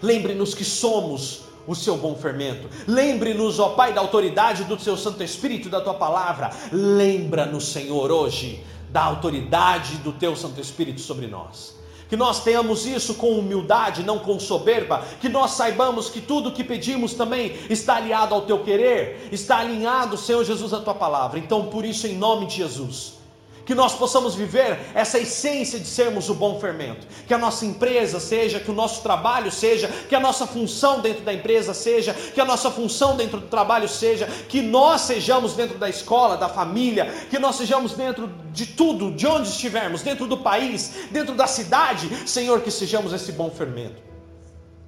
lembre-nos 0.00 0.54
que 0.54 0.64
somos 0.64 1.42
o 1.66 1.74
seu 1.74 1.96
bom 1.96 2.14
fermento. 2.14 2.68
Lembre-nos, 2.86 3.58
ó 3.58 3.70
Pai, 3.70 3.92
da 3.92 4.00
autoridade 4.00 4.64
do 4.64 4.78
seu 4.78 4.96
Santo 4.96 5.22
Espírito, 5.22 5.68
da 5.68 5.80
tua 5.80 5.94
palavra. 5.94 6.50
Lembra-nos, 6.72 7.68
Senhor, 7.68 8.10
hoje 8.10 8.64
da 8.94 9.02
autoridade 9.02 9.96
do 9.96 10.12
teu 10.12 10.36
Santo 10.36 10.60
Espírito 10.60 11.00
sobre 11.00 11.26
nós. 11.26 11.74
Que 12.08 12.16
nós 12.16 12.44
tenhamos 12.44 12.86
isso 12.86 13.14
com 13.14 13.36
humildade, 13.36 14.04
não 14.04 14.20
com 14.20 14.38
soberba, 14.38 15.04
que 15.20 15.28
nós 15.28 15.50
saibamos 15.50 16.08
que 16.08 16.20
tudo 16.20 16.50
o 16.50 16.52
que 16.52 16.62
pedimos 16.62 17.12
também 17.12 17.56
está 17.68 17.96
aliado 17.96 18.32
ao 18.32 18.42
teu 18.42 18.62
querer, 18.62 19.30
está 19.32 19.58
alinhado, 19.58 20.16
Senhor 20.16 20.44
Jesus, 20.44 20.72
à 20.72 20.78
tua 20.78 20.94
palavra. 20.94 21.40
Então, 21.40 21.64
por 21.66 21.84
isso, 21.84 22.06
em 22.06 22.16
nome 22.16 22.46
de 22.46 22.58
Jesus, 22.58 23.14
que 23.64 23.74
nós 23.74 23.94
possamos 23.94 24.34
viver 24.34 24.78
essa 24.94 25.18
essência 25.18 25.78
de 25.78 25.86
sermos 25.86 26.28
o 26.28 26.34
bom 26.34 26.60
fermento, 26.60 27.06
que 27.26 27.34
a 27.34 27.38
nossa 27.38 27.64
empresa 27.64 28.20
seja, 28.20 28.60
que 28.60 28.70
o 28.70 28.74
nosso 28.74 29.02
trabalho 29.02 29.50
seja, 29.50 29.88
que 30.08 30.14
a 30.14 30.20
nossa 30.20 30.46
função 30.46 31.00
dentro 31.00 31.22
da 31.22 31.32
empresa 31.32 31.72
seja, 31.72 32.12
que 32.12 32.40
a 32.40 32.44
nossa 32.44 32.70
função 32.70 33.16
dentro 33.16 33.40
do 33.40 33.46
trabalho 33.46 33.88
seja, 33.88 34.26
que 34.48 34.60
nós 34.60 35.02
sejamos 35.02 35.54
dentro 35.54 35.78
da 35.78 35.88
escola, 35.88 36.36
da 36.36 36.48
família, 36.48 37.06
que 37.30 37.38
nós 37.38 37.56
sejamos 37.56 37.94
dentro 37.94 38.30
de 38.52 38.66
tudo, 38.66 39.10
de 39.12 39.26
onde 39.26 39.48
estivermos, 39.48 40.02
dentro 40.02 40.26
do 40.26 40.38
país, 40.38 40.94
dentro 41.10 41.34
da 41.34 41.46
cidade, 41.46 42.28
Senhor, 42.28 42.60
que 42.60 42.70
sejamos 42.70 43.12
esse 43.12 43.32
bom 43.32 43.50
fermento. 43.50 44.02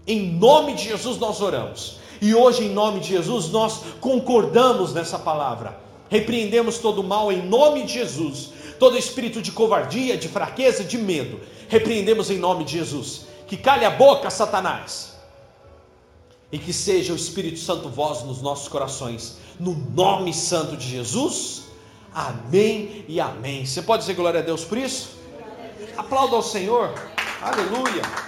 Em 0.07 0.31
nome 0.33 0.74
de 0.74 0.85
Jesus 0.85 1.18
nós 1.18 1.41
oramos. 1.41 1.99
E 2.20 2.35
hoje, 2.35 2.64
em 2.64 2.70
nome 2.70 3.01
de 3.01 3.09
Jesus, 3.09 3.51
nós 3.51 3.81
concordamos 4.01 4.95
nessa 4.95 5.18
palavra. 5.18 5.79
Repreendemos 6.09 6.79
todo 6.79 7.01
o 7.01 7.05
mal 7.05 7.33
em 7.33 7.43
nome 7.43 7.83
de 7.83 7.95
Jesus 7.95 8.51
todo 8.79 8.97
espírito 8.97 9.43
de 9.43 9.53
covardia, 9.53 10.16
de 10.16 10.29
fraqueza, 10.29 10.85
de 10.85 10.99
medo, 10.99 11.41
repreendemos 11.68 12.31
em 12.31 12.39
nome 12.39 12.64
de 12.64 12.72
Jesus. 12.72 13.27
Que 13.47 13.57
calhe 13.57 13.85
a 13.85 13.91
boca, 13.91 14.31
Satanás. 14.31 15.16
E 16.51 16.59
que 16.59 16.72
seja 16.72 17.12
o 17.12 17.16
Espírito 17.16 17.59
Santo 17.59 17.89
voz 17.89 18.22
nos 18.22 18.41
nossos 18.41 18.68
corações, 18.68 19.37
no 19.59 19.74
nome 19.74 20.33
santo 20.33 20.77
de 20.77 20.89
Jesus. 20.89 21.64
Amém 22.14 23.05
e 23.09 23.20
amém. 23.20 23.66
Você 23.66 23.83
pode 23.83 24.03
dizer 24.03 24.14
glória 24.14 24.41
a 24.41 24.43
Deus 24.43 24.64
por 24.64 24.79
isso? 24.79 25.16
Aplauda 25.97 26.37
ao 26.37 26.43
Senhor. 26.43 26.95
Aleluia. 27.43 28.26